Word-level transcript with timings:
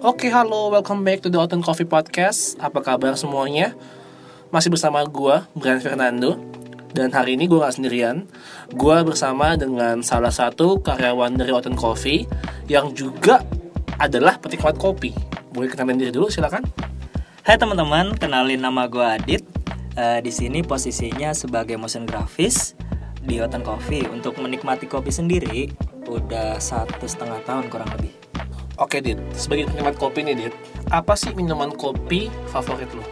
Oke, 0.00 0.32
halo, 0.32 0.72
welcome 0.72 1.04
back 1.04 1.20
to 1.20 1.28
the 1.28 1.36
Autumn 1.36 1.60
Coffee 1.60 1.84
Podcast. 1.84 2.56
Apa 2.56 2.80
kabar 2.80 3.20
semuanya? 3.20 3.76
Masih 4.48 4.72
bersama 4.72 5.04
gue, 5.04 5.36
Brian 5.52 5.76
Fernando. 5.76 6.40
Dan 6.96 7.12
hari 7.12 7.36
ini 7.36 7.44
gue 7.44 7.60
gak 7.60 7.76
sendirian. 7.76 8.24
Gue 8.72 8.96
bersama 9.04 9.60
dengan 9.60 10.00
salah 10.00 10.32
satu 10.32 10.80
karyawan 10.80 11.36
dari 11.36 11.52
Autumn 11.52 11.76
Coffee 11.76 12.24
yang 12.64 12.96
juga 12.96 13.44
adalah 14.00 14.40
penikmat 14.40 14.80
kopi. 14.80 15.12
Boleh 15.52 15.68
kenalin 15.68 16.00
diri 16.00 16.08
dulu, 16.08 16.32
silakan. 16.32 16.64
Hai 17.44 17.60
teman-teman, 17.60 18.16
kenalin 18.16 18.64
nama 18.64 18.88
gue 18.88 19.04
Adit. 19.04 19.44
Eh, 20.00 20.24
di 20.24 20.32
sini 20.32 20.64
posisinya 20.64 21.36
sebagai 21.36 21.76
motion 21.76 22.08
grafis 22.08 22.72
di 23.20 23.36
Oten 23.36 23.60
Coffee. 23.60 24.08
Untuk 24.08 24.40
menikmati 24.40 24.88
kopi 24.88 25.12
sendiri, 25.12 25.68
udah 26.08 26.56
satu 26.56 27.04
setengah 27.04 27.44
tahun 27.44 27.68
kurang 27.68 27.88
lebih. 27.98 28.12
Oke, 28.78 29.02
Dit. 29.02 29.18
Sebagai 29.34 29.66
penikmat 29.68 29.98
kopi 29.98 30.22
nih, 30.22 30.34
Dit. 30.38 30.54
Apa 30.88 31.18
sih 31.18 31.34
minuman 31.34 31.74
kopi 31.74 32.30
favorit 32.48 32.88
lo? 32.94 33.02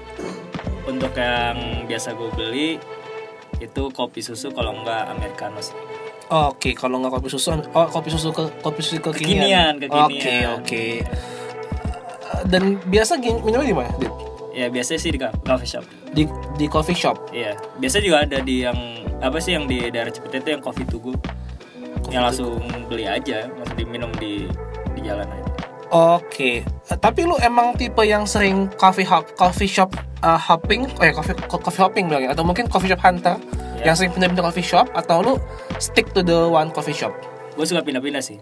Untuk 0.87 1.13
yang 1.19 1.85
biasa 1.85 2.15
gue 2.15 2.31
beli 2.33 2.71
itu 3.59 3.83
kopi 3.91 4.21
susu 4.23 4.55
kalau 4.55 4.77
enggak 4.77 5.11
americano 5.11 5.59
sih. 5.59 5.75
Oke, 6.27 6.75
kalau 6.75 6.99
nggak 7.03 7.19
kopi 7.19 7.29
susu, 7.31 7.55
oh 7.55 7.87
kopi 7.87 8.11
susu 8.11 8.35
ke 8.35 8.43
kopi 8.59 8.81
susu 8.83 8.99
Kekinian, 8.99 9.79
kekinian. 9.79 10.09
kekinian. 10.11 10.11
Oke, 10.11 10.37
oke. 10.59 10.85
Eh, 11.03 12.43
Dan 12.47 12.83
biasa 12.83 13.19
minumnya 13.19 13.63
di 13.63 13.75
mana, 13.75 13.91
Dit? 13.99 14.11
Ya 14.57 14.67
biasanya 14.73 15.01
sih 15.03 15.11
di 15.13 15.21
coffee 15.21 15.69
shop. 15.69 15.85
Di 16.11 16.23
di 16.57 16.67
coffee 16.67 16.97
shop. 16.97 17.29
Iya, 17.31 17.55
biasa 17.77 18.01
juga 18.01 18.25
ada 18.25 18.41
di 18.41 18.65
yang 18.65 18.79
apa 19.21 19.37
sih 19.37 19.53
yang 19.53 19.69
di 19.69 19.85
daerah 19.93 20.09
Cipete 20.09 20.41
itu 20.41 20.49
yang 20.57 20.63
coffee 20.65 20.87
to 20.89 20.99
yang 22.09 22.23
langsung 22.23 22.59
beli 22.87 23.05
aja, 23.05 23.47
langsung 23.51 23.77
diminum 23.77 24.11
di 24.17 24.47
di 24.93 25.01
jalan 25.01 25.27
aja. 25.27 25.45
Oke, 25.87 26.67
Eh, 26.67 26.99
tapi 26.99 27.23
lu 27.23 27.39
emang 27.39 27.75
tipe 27.75 28.03
yang 28.03 28.27
sering 28.27 28.67
coffee 28.75 29.07
hop, 29.07 29.31
coffee 29.35 29.67
shop 29.67 29.95
uh, 30.21 30.35
hopping, 30.35 30.87
ya 30.99 31.11
coffee 31.11 31.35
co- 31.47 31.59
coffee 31.59 31.79
hopping 31.81 32.05
bilangnya, 32.07 32.35
atau 32.35 32.43
mungkin 32.43 32.67
coffee 32.67 32.91
shop 32.91 32.99
hunter 33.01 33.39
Ya. 33.77 33.91
yang 33.91 33.97
sering 33.97 34.11
pindah-pindah 34.11 34.45
coffee 34.45 34.65
shop, 34.65 34.91
atau 34.93 35.21
lu 35.21 35.35
stick 35.77 36.11
to 36.11 36.23
the 36.23 36.47
one 36.49 36.71
coffee 36.71 36.91
shop? 36.91 37.15
Gue 37.55 37.63
suka 37.63 37.83
pindah-pindah 37.83 38.19
sih, 38.19 38.39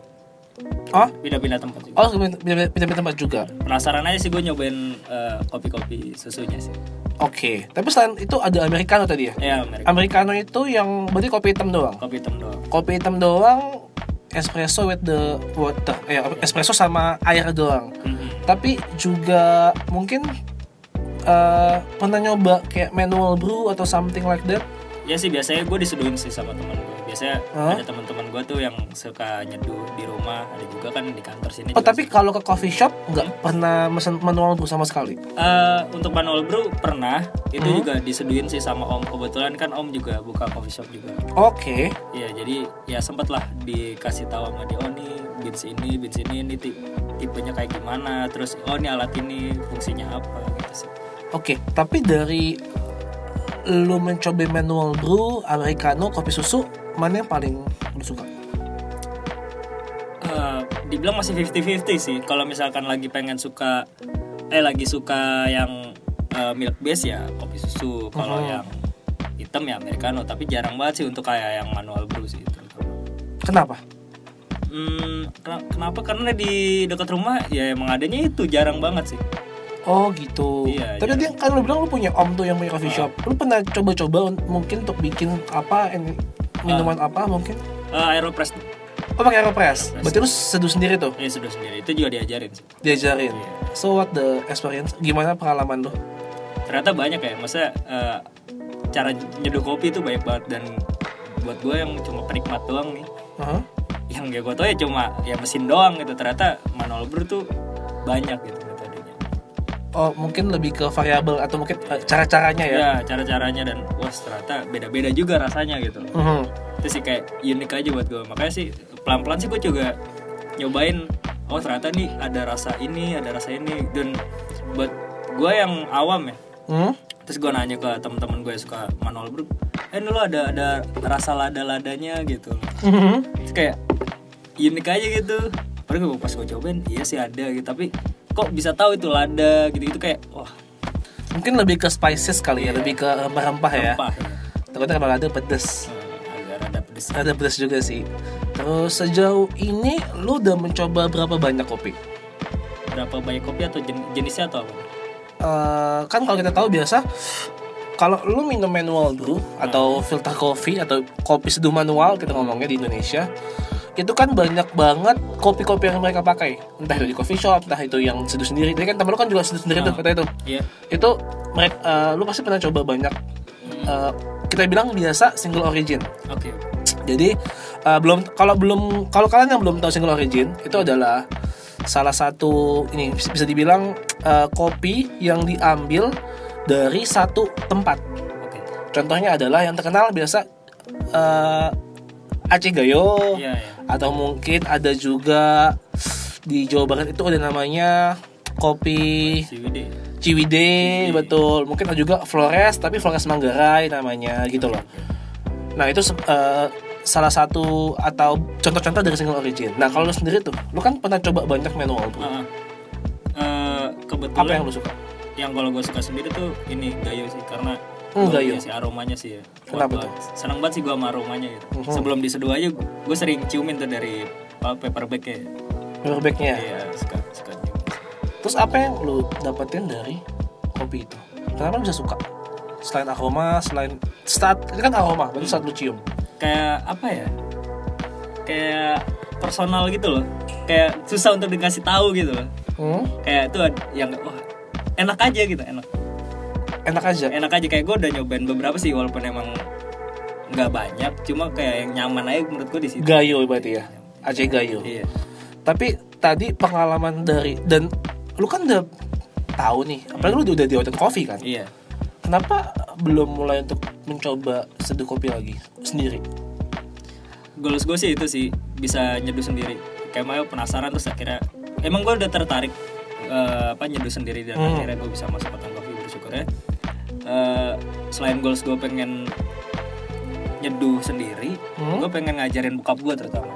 Oh, 0.94 1.10
pindah-pindah 1.18 1.58
tempat 1.58 1.82
juga. 1.82 1.94
oh 1.98 2.06
pindah- 2.14 2.70
pindah-pindah 2.70 2.98
tempat 3.02 3.14
juga. 3.18 3.40
Penasaran 3.60 4.06
aja 4.06 4.18
sih 4.18 4.30
gue 4.30 4.38
nyobain 4.40 4.94
eh, 4.94 5.38
kopi-kopi 5.50 6.14
susunya 6.14 6.62
sih. 6.62 6.70
Oke, 7.18 7.66
tapi 7.70 7.90
selain 7.90 8.14
itu 8.16 8.38
ada 8.38 8.62
americano 8.62 9.02
tadi 9.02 9.30
ya? 9.30 9.34
Ya 9.38 9.54
Amerika. 9.62 9.86
Americano 9.86 10.32
itu 10.32 10.60
yang 10.66 11.10
berarti 11.10 11.28
kopi 11.28 11.48
hitam 11.50 11.70
doang. 11.70 11.94
Kopi 11.98 12.22
hitam 12.22 12.34
doang. 12.38 12.58
Kopi 12.66 12.90
hitam 12.94 13.14
doang, 13.18 13.60
espresso 14.30 14.86
with 14.86 15.02
the 15.02 15.38
water, 15.54 15.94
eh 16.06 16.22
espresso 16.38 16.70
sama 16.70 17.18
air 17.22 17.50
doang. 17.50 17.90
Mhm. 18.02 18.46
Tapi 18.46 18.78
juga 18.94 19.74
mungkin 19.90 20.22
eh, 21.24 21.76
pernah 21.98 22.20
nyoba 22.20 22.60
kayak 22.68 22.92
manual 22.92 23.34
brew 23.34 23.70
atau 23.70 23.82
something 23.82 24.22
like 24.22 24.42
that. 24.44 24.62
Ya 25.04 25.16
sih 25.16 25.28
biasanya 25.28 25.64
gue 25.64 25.78
disuduhin 25.80 26.14
sih 26.14 26.30
sama 26.30 26.52
teman 26.52 26.76
gue. 26.76 26.93
Biasanya 27.14 27.38
Hah? 27.54 27.78
ada 27.78 27.86
teman-teman 27.86 28.26
gue 28.26 28.42
tuh 28.42 28.58
yang 28.58 28.74
suka 28.90 29.46
nyeduh 29.46 29.86
di 29.94 30.02
rumah, 30.02 30.50
ada 30.50 30.66
juga 30.66 30.90
kan 30.90 31.06
di 31.06 31.22
kantor 31.22 31.46
sini. 31.46 31.70
Oh 31.70 31.78
tapi 31.78 32.10
kalau 32.10 32.34
ke 32.34 32.42
coffee 32.42 32.74
shop 32.74 32.90
nggak 33.06 33.38
pernah 33.38 33.86
mesen 33.86 34.18
manual 34.18 34.58
brew 34.58 34.66
sama 34.66 34.82
sekali. 34.82 35.14
Eh, 35.14 35.80
untuk 35.94 36.10
manual 36.10 36.42
brew 36.42 36.66
pernah, 36.74 37.22
itu 37.54 37.62
Hmm. 37.62 37.78
juga 37.78 38.02
diseduhin 38.02 38.50
sih 38.50 38.58
sama 38.58 38.82
om. 38.82 38.98
Kebetulan 39.06 39.54
kan 39.54 39.70
om 39.70 39.94
juga 39.94 40.18
buka 40.18 40.50
coffee 40.50 40.74
shop 40.74 40.90
juga. 40.90 41.14
Oke. 41.38 41.94
Iya 42.10 42.34
jadi 42.34 42.66
ya 42.90 42.98
sempet 42.98 43.30
lah 43.30 43.46
dikasih 43.62 44.26
tahu 44.26 44.50
sama 44.50 44.66
dia 44.66 44.82
oh 44.82 44.90
nih 44.90 45.14
beans 45.38 45.62
ini 45.62 45.94
beans 45.94 46.18
ini 46.18 46.42
ini 46.42 46.58
ti- 46.58 46.74
tipenya 47.14 47.54
kayak 47.54 47.78
gimana 47.78 48.26
terus 48.26 48.58
oh 48.66 48.74
ini 48.74 48.90
alat 48.90 49.14
ini 49.14 49.54
fungsinya 49.70 50.18
apa 50.18 50.50
gitu 50.58 50.82
sih. 50.82 50.90
Oke, 51.30 51.62
tapi 51.70 52.02
dari 52.02 52.58
lu 53.64 53.96
mencoba 53.96 54.50
manual 54.50 54.98
brew, 54.98 55.46
americano, 55.46 56.10
kopi 56.10 56.28
susu, 56.28 56.66
mana 56.94 57.14
yang 57.16 57.26
paling 57.26 57.54
lu 57.92 58.02
suka? 58.02 58.24
Eh, 60.24 60.60
dibilang 60.88 61.14
masih 61.14 61.36
50-50 61.36 61.84
sih 61.96 62.16
kalau 62.22 62.42
misalkan 62.42 62.84
lagi 62.84 63.06
pengen 63.06 63.36
suka 63.36 63.84
eh 64.48 64.58
lagi 64.58 64.84
suka 64.84 65.46
yang 65.46 65.92
eh, 66.30 66.52
milk 66.52 66.74
base 66.78 67.06
ya 67.06 67.22
kopi 67.36 67.58
susu 67.58 68.08
kalau 68.08 68.40
Mhm. 68.40 68.48
yang 68.48 68.66
hitam 69.36 69.62
ya 69.62 69.76
americano 69.76 70.22
tapi 70.22 70.44
jarang 70.44 70.74
banget 70.74 70.94
sih 70.96 71.06
untuk 71.06 71.22
kayak 71.22 71.60
yang 71.60 71.68
manual 71.70 72.06
brew 72.06 72.24
sih 72.24 72.40
terutama. 72.42 72.88
Kenapa? 73.38 73.76
Hmm, 74.66 75.30
kena- 75.38 75.66
kenapa? 75.68 76.00
Karena 76.02 76.30
di 76.30 76.52
dekat 76.84 77.06
rumah 77.08 77.38
ya 77.46 77.70
emang 77.70 77.86
adanya 77.88 78.24
itu 78.24 78.42
jarang 78.44 78.80
banget 78.80 79.14
sih. 79.14 79.20
Oh 79.84 80.08
gitu. 80.10 80.64
Iya, 80.66 80.96
Tapi 80.96 81.14
dia 81.14 81.30
kan 81.30 81.52
lu 81.52 81.60
bilang 81.60 81.84
lu 81.84 81.88
punya 81.88 82.08
om 82.10 82.32
tuh 82.32 82.42
yang 82.42 82.56
punya 82.56 82.72
coffee 82.72 82.90
shop. 82.90 83.12
Lu 83.22 83.36
pernah 83.36 83.60
coba-coba 83.60 84.18
un- 84.26 84.42
mungkin 84.48 84.80
untuk 84.80 84.96
bikin 84.96 85.36
apa 85.52 85.92
minuman 86.64 86.96
apa 86.98 87.28
mungkin? 87.28 87.56
Eh, 87.92 88.08
Aeropress 88.18 88.50
Oh 89.14 89.22
pakai 89.22 89.46
aeropress. 89.46 89.94
Aeropress. 89.94 90.02
Berarti 90.02 90.18
lu 90.18 90.28
seduh 90.28 90.70
sendiri 90.70 90.94
tuh 90.98 91.12
ya 91.14 91.30
sudah 91.30 91.46
sendiri 91.46 91.86
itu 91.86 91.90
juga 91.94 92.18
diajarin 92.18 92.50
sih. 92.50 92.64
diajarin. 92.82 93.30
Iya. 93.30 93.48
So 93.76 93.94
what 93.94 94.10
the 94.10 94.42
experience? 94.50 94.96
Gimana 94.98 95.38
pengalaman 95.38 95.86
lu? 95.86 95.92
Ternyata 96.66 96.90
banyak 96.90 97.20
ya, 97.22 97.38
masa 97.38 97.70
eh, 97.86 98.18
cara 98.90 99.14
nyeduh 99.14 99.62
kopi 99.62 99.94
itu 99.94 100.02
banyak 100.02 100.22
banget 100.26 100.44
dan 100.58 100.62
buat 101.46 101.60
gue 101.62 101.76
yang 101.78 101.94
cuma 102.02 102.24
penikmat 102.26 102.64
doang 102.64 102.96
nih, 102.96 103.06
Aha. 103.36 103.58
yang 104.08 104.32
gak 104.32 104.42
gue 104.48 104.54
tau 104.56 104.66
ya 104.66 104.76
cuma 104.80 105.12
ya 105.22 105.36
mesin 105.38 105.68
doang 105.70 105.94
gitu. 106.00 106.16
Ternyata 106.16 106.58
manual 106.74 107.06
brew 107.06 107.22
tuh 107.22 107.46
banyak 108.08 108.40
gitu. 108.42 108.63
Oh 109.94 110.10
mungkin 110.12 110.50
lebih 110.50 110.74
ke 110.74 110.86
variabel 110.88 111.38
atau 111.38 111.56
mungkin 111.56 111.78
eh, 111.86 112.02
cara-caranya 112.02 112.64
ya? 112.66 112.76
Ya 112.76 112.90
cara-caranya 113.04 113.62
dan 113.64 113.78
wah 113.94 114.10
ternyata 114.10 114.66
beda-beda 114.66 115.08
juga 115.08 115.38
rasanya 115.38 115.78
gitu. 115.80 116.02
Mhm. 116.04 116.42
itu 116.78 116.88
sih 116.90 117.02
kayak 117.02 117.40
unik 117.40 117.70
aja 117.72 117.88
buat 117.90 118.06
gue 118.06 118.22
makanya 118.26 118.52
sih 118.52 118.66
pelan-pelan 119.00 119.40
sih 119.40 119.48
gue 119.48 119.56
juga 119.58 119.96
nyobain 120.56 121.08
oh 121.48 121.56
ternyata 121.56 121.88
nih 121.88 122.12
ada 122.14 122.44
rasa 122.44 122.76
ini 122.76 123.16
ada 123.16 123.32
rasa 123.32 123.50
ini 123.50 123.88
dan 123.90 124.12
buat 124.74 124.92
gue 125.32 125.50
yang 125.50 125.88
awam 125.88 126.28
ya 126.28 126.36
Hmm? 126.64 126.92
terus 127.24 127.36
gue 127.38 127.48
nanya 127.48 127.76
ke 127.76 127.88
teman-teman 128.00 128.40
gue 128.40 128.52
yang 128.52 128.60
suka 128.60 128.84
manual 128.98 129.28
brew 129.28 129.48
eh 129.92 130.00
lo 130.00 130.16
ada 130.18 130.48
ada 130.48 130.68
rasa 131.00 131.32
lada-ladanya 131.32 132.20
gitu 132.22 132.52
Mhm. 132.80 133.32
terus 133.32 133.52
kayak 133.52 133.76
unik 134.54 134.84
aja 134.84 135.06
gitu 135.14 135.38
padahal 135.84 136.04
gue 136.06 136.20
pas 136.20 136.32
gue 136.32 136.46
cobain 136.46 136.84
iya 136.84 137.00
sih 137.00 137.16
ada 137.16 137.48
gitu 137.48 137.64
tapi 137.64 137.88
kok 138.34 138.50
bisa 138.50 138.70
tahu 138.70 138.94
itu 138.94 139.06
lada 139.06 139.70
gitu 139.70 139.86
gitu 139.86 139.98
kayak 139.98 140.18
wah 140.28 140.50
Mungkin 141.30 141.54
lebih 141.56 141.76
ke 141.76 141.88
spices 141.88 142.38
kali 142.38 142.62
ya, 142.62 142.70
Iya. 142.70 142.78
lebih 142.78 142.94
ke 142.94 143.08
rempah-rempah 143.10 143.72
ya. 143.72 143.94
rempah 143.94 144.12
ya. 144.12 144.26
Takutnya 144.68 144.96
kalau 144.96 145.14
ada 145.14 145.26
pedes. 145.28 145.90
Agak 146.30 146.56
rada 146.60 146.78
pedes 146.80 147.06
Ada 147.10 147.30
pedes 147.32 147.54
juga 147.56 147.78
sih. 147.80 148.06
Terus 148.52 148.92
sejauh 148.94 149.50
ini 149.56 149.98
lu 150.16 150.38
udah 150.38 150.54
mencoba 150.54 151.06
berapa 151.06 151.34
banyak 151.34 151.64
kopi? 151.64 151.90
berapa 152.86 153.18
banyak 153.18 153.42
kopi 153.42 153.62
atau 153.64 153.82
jen- 153.82 154.06
jenisnya 154.12 154.46
atau 154.46 154.62
apa 154.62 154.72
Eh, 155.36 156.00
kan 156.06 156.22
kalau 156.22 156.38
kita 156.38 156.54
tahu 156.54 156.70
biasa 156.70 157.02
kalau 157.94 158.22
lu 158.22 158.46
minum 158.46 158.70
manual 158.70 159.10
brew 159.12 159.34
atau 159.56 159.98
filter 159.98 160.30
coffee 160.30 160.78
atau 160.78 161.02
kopi 161.20 161.50
seduh 161.50 161.70
manual 161.70 162.14
kita 162.14 162.30
ngomongnya 162.30 162.66
di 162.66 162.78
Indonesia 162.78 163.26
itu 163.94 164.10
kan 164.10 164.34
banyak 164.34 164.66
banget 164.74 165.16
kopi-kopi 165.38 165.86
yang 165.86 166.02
mereka 166.02 166.18
pakai. 166.18 166.58
Entah 166.82 166.98
itu 166.98 167.06
di 167.10 167.16
coffee 167.16 167.38
shop 167.38 167.70
entah 167.70 167.78
itu 167.78 168.02
yang 168.02 168.26
seduh 168.26 168.46
sendiri. 168.46 168.74
Tadi 168.74 168.90
kan 168.90 168.96
temen 168.98 169.14
lu 169.14 169.18
kan 169.18 169.30
juga 169.30 169.46
seduh 169.46 169.62
sendiri 169.62 169.86
tuh 169.86 169.94
Ah. 169.94 169.98
kata 170.02 170.08
itu 170.18 170.24
iya. 170.46 170.60
Itu 170.90 171.14
mereka 171.54 171.76
eh, 171.82 172.12
lu 172.18 172.22
pasti 172.26 172.42
pernah 172.42 172.58
coba 172.58 172.80
banyak 172.82 173.12
eh, 173.86 174.10
kita 174.50 174.66
bilang 174.66 174.90
biasa 174.90 175.38
single 175.38 175.66
origin. 175.70 176.02
Oke 176.26 176.50
jadi 177.04 177.36
eh, 177.84 177.98
belum 178.00 178.34
kalau 178.34 178.56
belum 178.56 179.12
kalau 179.12 179.28
kalian 179.28 179.56
yang 179.56 179.60
belum 179.62 179.76
tahu 179.80 179.92
single 179.92 180.16
origin 180.16 180.52
itu 180.64 180.76
adalah 180.80 181.28
salah 181.84 182.16
satu 182.16 182.84
ini 182.96 183.12
bisa 183.12 183.44
dibilang 183.44 183.92
eh, 184.24 184.48
kopi 184.50 185.20
yang 185.20 185.44
diambil 185.44 186.08
dari 186.64 187.04
satu 187.04 187.44
tempat. 187.68 188.00
oke. 188.40 188.58
Contohnya 188.88 189.36
adalah 189.36 189.60
yang 189.62 189.76
terkenal 189.76 190.08
biasa 190.10 190.38
eh, 191.12 191.68
Aceh 192.44 192.72
Gayo 192.72 193.36
iya 193.40 193.56
iya 193.56 193.73
atau 193.84 194.10
mungkin 194.10 194.64
ada 194.64 194.92
juga 194.96 195.74
di 196.44 196.68
Jawa 196.68 196.84
Barat 196.84 197.06
itu 197.12 197.22
ada 197.24 197.38
namanya 197.40 198.20
kopi 198.60 199.44
CWD 199.48 199.78
Ciwide 200.20 201.12
betul. 201.12 201.68
Mungkin 201.68 201.92
ada 201.92 201.98
juga 201.98 202.24
Flores 202.24 202.80
tapi 202.80 202.96
Flores 202.96 203.28
Manggarai 203.28 203.92
namanya 203.92 204.48
gitu 204.48 204.72
loh. 204.72 204.80
Nah 205.76 205.84
itu 205.90 206.00
eh, 206.24 206.66
salah 207.04 207.28
satu 207.28 207.92
atau 208.00 208.40
contoh-contoh 208.64 209.04
dari 209.04 209.16
single 209.20 209.36
origin. 209.36 209.76
Nah 209.76 209.92
kalau 209.92 210.08
lu 210.08 210.14
sendiri 210.16 210.40
tuh 210.40 210.56
lu 210.72 210.80
kan 210.80 210.96
pernah 210.96 211.20
coba 211.20 211.44
banyak 211.44 211.72
manual 211.76 212.08
bro. 212.08 212.24
Ah, 212.24 212.42
eh, 213.36 213.86
kebetulan 214.08 214.40
apa 214.40 214.50
yang 214.56 214.64
lu 214.64 214.72
suka? 214.72 214.92
yang 215.34 215.50
kalau 215.50 215.70
gue 215.74 215.82
suka 215.82 215.98
sendiri 215.98 216.30
tuh 216.30 216.54
ini 216.70 216.94
gayo 217.02 217.26
sih 217.26 217.42
karena 217.50 217.74
Hmm, 218.14 218.24
gua 218.24 218.32
gayo. 218.32 218.46
lihat 218.48 218.62
sih 218.62 218.70
aromanya 218.70 219.16
sih 219.16 219.30
ya 219.34 219.42
Kenapa 219.66 219.98
banget. 219.98 220.10
seneng 220.32 220.58
banget 220.58 220.72
sih 220.72 220.82
gue 220.82 220.92
sama 220.92 221.06
aromanya 221.10 221.48
gitu 221.50 221.66
Mhm. 221.74 221.90
sebelum 221.90 222.18
diseduh 222.18 222.50
aja 222.50 222.68
gue 222.72 223.16
sering 223.16 223.42
ciumin 223.44 223.74
tuh 223.74 223.86
dari 223.86 224.22
apa, 224.56 224.78
paper 224.78 225.04
bag 225.04 225.22
ya 225.24 225.38
paper 225.98 226.20
bagnya 226.20 226.54
Iya, 226.56 226.78
suka 226.94 227.16
suka 227.32 227.52
juga. 227.52 227.74
terus 228.38 228.54
apa 228.54 228.76
yang 228.78 228.94
lu 228.98 229.26
dapetin 229.40 229.84
dari 229.84 230.22
kopi 230.72 231.02
itu 231.02 231.18
kenapa 231.52 231.74
lu 231.74 231.82
bisa 231.82 231.92
suka 231.92 232.14
selain 232.80 233.08
aroma 233.08 233.58
selain 233.58 233.96
saat 234.22 234.62
ini 234.70 234.80
kan 234.80 234.94
aroma 234.94 235.28
berarti 235.28 235.48
saat 235.48 235.62
lu 235.62 235.72
cium 235.72 235.98
Kayak 236.34 236.82
apa 236.84 237.06
ya? 237.08 237.26
Kayak 238.44 239.06
personal 239.38 239.88
gitu 239.88 240.06
loh. 240.10 240.24
Kayak 240.64 240.98
susah 241.04 241.32
untuk 241.32 241.48
dikasih 241.48 241.80
tahu 241.80 242.12
gitu 242.12 242.32
loh. 242.32 242.46
hmm? 242.74 243.02
Kayak 243.22 243.42
itu 243.48 243.56
yang 243.94 244.10
wah 244.18 244.34
enak 244.94 245.16
aja 245.16 245.40
gitu, 245.46 245.62
enak. 245.62 245.86
Enak 246.84 247.04
aja. 247.04 247.26
Enak 247.28 247.50
aja. 247.50 247.66
Kayak 247.66 247.84
gue 247.84 247.96
udah 248.00 248.10
nyobain 248.12 248.44
beberapa 248.44 248.76
sih 248.76 248.92
walaupun 248.92 249.22
emang 249.22 249.48
nggak 250.44 250.70
banyak, 250.70 251.12
cuma 251.24 251.50
kayak 251.50 251.74
yang 251.82 251.90
nyaman 251.96 252.24
aja 252.30 252.40
menurut 252.46 252.68
gue 252.70 252.80
di 252.80 252.88
situ. 252.88 253.02
gayo 253.02 253.42
berarti 253.42 253.70
ya? 253.74 253.84
Aceh 254.22 254.46
gayo. 254.46 254.78
Iya. 254.80 255.04
tapi 255.60 255.96
tadi 256.20 256.52
pengalaman 256.52 257.24
dari 257.24 257.56
dan 257.64 257.88
lu 258.36 258.44
kan 258.44 258.62
udah 258.62 258.84
tahu 259.50 259.88
nih 259.88 260.04
apalagi 260.12 260.34
lu 260.36 260.52
udah 260.52 260.68
di 260.68 260.76
Hotel 260.76 260.92
Coffee 260.92 261.24
kan? 261.24 261.40
Iya. 261.40 261.64
kenapa 262.20 262.70
belum 263.00 263.32
mulai 263.32 263.64
untuk 263.64 263.80
mencoba 264.04 264.68
seduh 264.78 265.04
kopi 265.04 265.32
lagi 265.32 265.56
sendiri? 265.80 266.20
Goals 267.56 267.88
gue 267.88 267.96
sih 267.96 268.12
itu 268.12 268.26
sih 268.28 268.44
bisa 268.76 269.16
nyeduh 269.18 269.40
sendiri. 269.40 269.80
Kayak 270.10 270.26
mau 270.26 270.44
penasaran 270.44 270.92
terus 270.92 271.08
akhirnya 271.08 271.40
emang 271.80 272.04
gue 272.04 272.12
udah 272.14 272.28
tertarik 272.28 272.70
eh, 273.24 273.72
apa 273.72 273.84
nyeduh 273.88 274.12
sendiri 274.12 274.44
dan 274.44 274.60
Hmm. 274.60 274.76
akhirnya 274.76 275.00
gue 275.00 275.10
bisa 275.10 275.24
masuk 275.26 275.48
ke 275.50 275.66
kopi 275.66 275.90
bersyukurnya 275.96 276.44
Eh, 277.24 277.72
selain 278.10 278.38
goals 278.38 278.60
gue 278.60 278.76
pengen 278.76 279.24
nyeduh 280.60 281.00
sendiri 281.00 281.56
Hmm. 281.76 282.00
gue 282.00 282.08
pengen 282.08 282.36
ngajarin 282.36 282.76
bokap 282.76 282.96
gue 282.98 283.14
terutama 283.14 283.52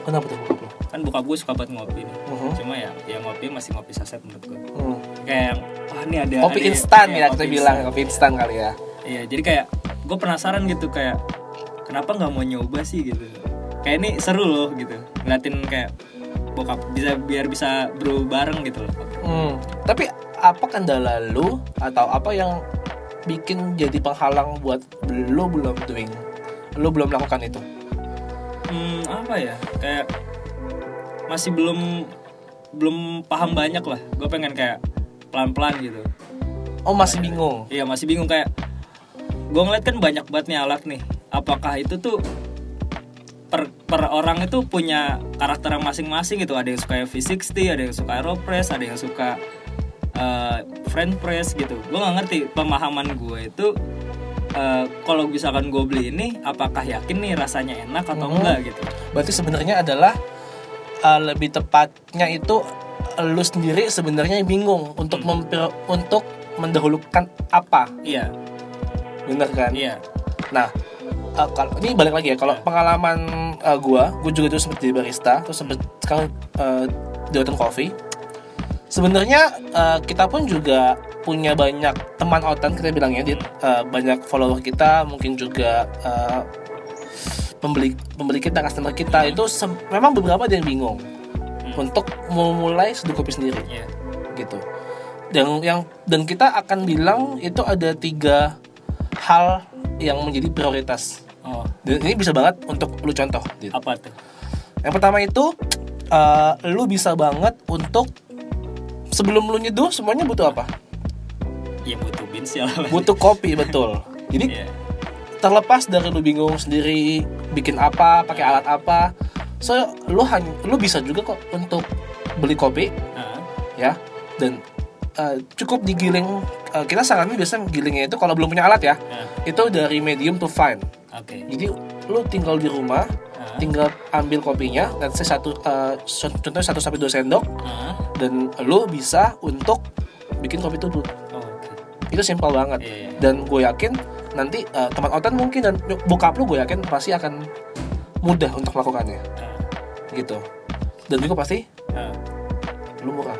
kenapa 0.00 0.26
tuh 0.26 0.38
bokap 0.40 0.58
kan 0.84 1.00
bokap 1.00 1.22
gue 1.24 1.36
suka 1.36 1.52
banget 1.52 1.70
ngopi 1.72 2.02
nih 2.02 2.16
Mhm. 2.28 2.50
cuma 2.54 2.74
ya 2.74 2.90
ya 3.04 3.18
ngopi 3.18 3.46
masih 3.46 3.74
ngopi 3.74 3.90
saset 3.90 4.18
menurut 4.20 4.42
gue 4.44 4.58
Hmm. 4.74 4.98
kayak 5.22 5.54
wah 5.88 6.02
ini 6.02 6.16
ada 6.18 6.34
kopi 6.40 6.58
ada- 6.60 6.68
instan 6.68 7.06
iya, 7.08 7.18
ya 7.20 7.26
kita 7.30 7.44
bilang 7.46 7.76
kopi 7.84 8.00
instan 8.04 8.32
kali 8.34 8.56
ya 8.58 8.72
Iya, 9.00 9.26
jadi 9.26 9.42
kayak 9.42 9.64
gue 10.04 10.16
penasaran 10.16 10.66
gitu 10.66 10.86
kayak 10.86 11.18
kenapa 11.84 12.12
nggak 12.12 12.30
mau 12.30 12.42
nyoba 12.42 12.84
sih 12.84 13.02
gitu. 13.02 13.26
Kayak 13.80 13.96
ini 13.96 14.10
seru 14.18 14.44
loh 14.44 14.70
gitu. 14.72 14.92
Ngeliatin 15.24 15.56
kayak 15.64 15.90
bokap 16.52 16.78
bisa 16.92 17.16
biar 17.16 17.48
bisa 17.48 17.68
bro 17.92 18.22
bareng 18.22 18.60
gitu 18.62 18.84
loh. 18.84 18.94
Hmm, 19.20 19.52
tapi 19.82 20.06
apa 20.36 20.62
kendala 20.62 21.18
lu 21.26 21.58
atau 21.76 22.06
apa 22.06 22.30
yang 22.30 22.60
bikin 23.28 23.76
jadi 23.76 23.98
penghalang 24.00 24.60
buat 24.64 24.80
lu 25.08 25.44
belum 25.48 25.76
doing, 25.84 26.08
lu 26.76 26.88
belum 26.88 27.12
melakukan 27.12 27.40
itu? 27.44 27.60
Hmm, 28.70 29.02
apa 29.10 29.34
ya? 29.36 29.54
Kayak 29.82 30.06
masih 31.26 31.50
belum 31.52 32.06
belum 32.74 33.26
paham 33.26 33.52
banyak 33.52 33.82
lah. 33.82 34.00
Gue 34.14 34.28
pengen 34.30 34.54
kayak 34.54 34.78
pelan-pelan 35.34 35.74
gitu. 35.82 36.02
Oh 36.86 36.94
masih 36.94 37.20
bingung. 37.20 37.66
Iya, 37.68 37.84
masih 37.84 38.06
bingung 38.06 38.30
kayak 38.30 38.48
gue 39.50 39.62
ngeliat 39.62 39.82
kan 39.82 39.96
banyak 39.98 40.24
banget 40.30 40.46
nih 40.54 40.58
alat 40.58 40.82
nih. 40.86 41.00
Apakah 41.30 41.78
itu 41.78 41.98
tuh 41.98 42.22
per, 43.50 43.66
per 43.86 44.06
orang 44.06 44.46
itu 44.46 44.62
punya 44.62 45.18
karakter 45.36 45.74
yang 45.74 45.84
masing-masing 45.84 46.40
gitu. 46.40 46.54
Ada 46.54 46.72
yang 46.72 46.80
suka 46.80 46.94
V60, 47.04 47.56
ada 47.66 47.82
yang 47.82 47.94
suka 47.94 48.12
Aeropress, 48.22 48.70
ada 48.70 48.84
yang 48.86 48.98
suka 48.98 49.36
eh, 50.20 50.58
French 50.92 51.16
press 51.18 51.56
gitu. 51.56 51.80
Gue 51.88 51.98
nggak 51.98 52.14
ngerti 52.20 52.38
pemahaman 52.52 53.16
gue 53.16 53.48
itu 53.48 53.66
eh, 54.52 54.84
kalau 55.08 55.24
misalkan 55.26 55.72
gue 55.72 55.82
beli 55.88 56.12
ini, 56.12 56.36
apakah 56.44 56.84
yakin 56.84 57.16
nih 57.18 57.32
rasanya 57.34 57.80
enak 57.88 58.04
atau 58.04 58.28
Hmm. 58.28 58.36
enggak 58.38 58.70
gitu? 58.70 58.80
Berarti 59.16 59.32
sebenarnya 59.32 59.80
adalah 59.80 60.14
uh, 61.04 61.20
lebih 61.20 61.50
tepatnya 61.52 62.28
itu 62.28 62.60
lu 63.20 63.42
sendiri 63.44 63.88
sebenarnya 63.88 64.40
bingung 64.44 64.92
untuk 64.96 65.24
memper- 65.24 65.72
untuk 65.88 66.24
mendahulukan 66.60 67.28
apa, 67.52 67.88
Iya, 68.04 68.28
bener 69.24 69.48
kan? 69.52 69.72
iya, 69.72 69.96
Nah, 70.52 70.68
uh, 71.38 71.48
kalau 71.54 71.72
ini 71.80 71.94
balik 71.94 72.12
lagi 72.12 72.34
ya. 72.34 72.36
Kalau 72.36 72.58
Ya. 72.58 72.60
pengalaman 72.60 73.18
uh, 73.62 73.78
gua, 73.78 74.10
gua 74.20 74.32
juga 74.34 74.50
dulu 74.50 74.60
sempat 74.60 74.78
jadi 74.82 74.92
barista, 74.92 75.34
terus 75.46 75.62
sempat 75.62 75.78
sekarang 76.02 76.28
uh, 76.58 76.84
di 77.30 77.38
Coffee. 77.54 78.09
Sebenarnya 78.90 79.54
uh, 79.70 79.98
kita 80.02 80.26
pun 80.26 80.50
juga 80.50 80.98
punya 81.22 81.54
banyak 81.54 81.94
teman 82.18 82.42
otan 82.42 82.74
kita 82.74 82.90
bilangnya, 82.90 83.22
Dit. 83.22 83.40
Uh, 83.62 83.86
banyak 83.86 84.26
follower 84.26 84.58
kita, 84.58 85.06
mungkin 85.06 85.38
juga 85.38 85.86
uh, 86.02 86.42
pembeli 87.62 87.94
pembeli 88.18 88.42
kita, 88.42 88.66
customer 88.66 88.90
kita 88.90 89.30
itu 89.30 89.46
sem- 89.46 89.78
memang 89.94 90.10
beberapa 90.10 90.48
ada 90.48 90.58
yang 90.58 90.66
bingung 90.66 90.98
untuk 91.78 92.08
memulai 92.32 92.90
seduh 92.90 93.14
kopi 93.14 93.30
sendiri 93.30 93.62
iya. 93.70 93.86
gitu. 94.34 94.58
Dan 95.30 95.62
yang 95.62 95.86
dan 96.10 96.26
kita 96.26 96.50
akan 96.58 96.82
bilang 96.82 97.38
itu 97.38 97.62
ada 97.62 97.94
tiga 97.94 98.58
hal 99.14 99.62
yang 100.02 100.18
menjadi 100.26 100.50
prioritas. 100.50 101.22
Oh, 101.46 101.62
Dan 101.86 102.02
ini 102.02 102.18
bisa 102.18 102.34
banget 102.34 102.58
untuk 102.66 102.98
lu 103.06 103.14
contoh. 103.14 103.44
Apa 103.70 103.94
tuh? 104.00 104.12
Yang 104.82 104.92
pertama 104.98 105.18
itu 105.22 105.54
eh, 106.10 106.52
lu 106.72 106.84
bisa 106.90 107.14
banget 107.14 107.54
untuk 107.70 108.10
sebelum 109.10 109.44
lu 109.44 109.58
nyeduh 109.58 109.90
semuanya 109.90 110.24
butuh 110.24 110.50
apa? 110.50 110.64
Ya 111.84 111.96
butuh 111.96 112.24
beans 112.28 112.52
ya. 112.52 112.66
Butuh 112.92 113.14
kopi 113.14 113.54
betul. 113.54 113.98
Jadi 114.30 114.46
Iya. 114.52 114.66
terlepas 115.40 115.88
dari 115.88 116.08
lu 116.08 116.20
bingung 116.20 116.54
sendiri 116.54 117.24
bikin 117.50 117.80
apa, 117.80 118.22
pakai 118.22 118.44
alat 118.44 118.66
apa, 118.68 119.16
so 119.58 119.72
lu 120.06 120.20
hanya 120.22 120.52
lu 120.62 120.76
bisa 120.76 121.00
juga 121.00 121.24
kok 121.26 121.40
untuk 121.50 121.84
beli 122.38 122.54
kopi 122.54 122.88
Ah, 123.12 123.40
ya 123.74 123.92
dan 124.36 124.60
eh, 125.16 125.36
cukup 125.54 125.82
digiling 125.82 126.44
eh, 126.70 126.84
kita 126.84 127.00
saranin 127.00 127.34
biasanya 127.34 127.68
gilingnya 127.68 128.04
itu 128.06 128.16
kalau 128.16 128.32
belum 128.32 128.48
punya 128.48 128.64
alat 128.64 128.80
ya 128.80 128.94
ah, 128.96 129.24
itu 129.42 129.68
dari 129.68 129.98
medium 129.98 130.36
to 130.36 130.46
fine 130.46 130.80
Oke. 131.10 131.44
jadi 131.44 131.68
lu 132.06 132.20
tinggal 132.26 132.56
di 132.56 132.68
rumah 132.68 133.04
Ah, 133.04 133.08
tinggal 133.56 133.88
ambil 134.10 134.38
kopinya 134.40 134.92
dan 134.96 135.10
saya 135.10 135.34
satu 135.34 135.50
so- 136.04 136.30
contohnya 136.30 136.62
satu 136.62 136.78
sampai 136.78 136.96
dua 136.96 137.08
sendok 137.08 137.42
ah. 137.60 137.96
dan 138.16 138.48
lu 138.60 138.84
bisa 138.84 139.34
untuk 139.40 139.80
bikin 140.38 140.58
kopi 140.58 140.76
tubruk 140.76 141.04
Oh, 141.30 141.38
Oke. 141.38 141.70
itu 142.10 142.22
simpel 142.22 142.50
banget 142.50 142.80
Iya, 142.80 142.92
iya. 142.92 143.08
dan 143.18 143.34
gue 143.42 143.60
yakin 143.60 143.92
nanti 144.32 144.62
eh, 144.64 144.88
teman 144.90 145.10
otan 145.10 145.34
mungkin 145.34 145.60
dan 145.60 145.74
bokap 146.04 146.34
lu 146.34 146.44
gue 146.44 146.58
yakin 146.58 146.78
pasti 146.82 147.10
akan 147.10 147.42
mudah 148.20 148.50
untuk 148.52 148.70
melakukannya 148.72 149.18
Ah, 149.36 149.56
gitu 150.12 150.38
dan 151.06 151.18
juga 151.18 151.34
pasti 151.36 151.66
ah. 151.90 152.14
lu 153.00 153.12
murah 153.12 153.36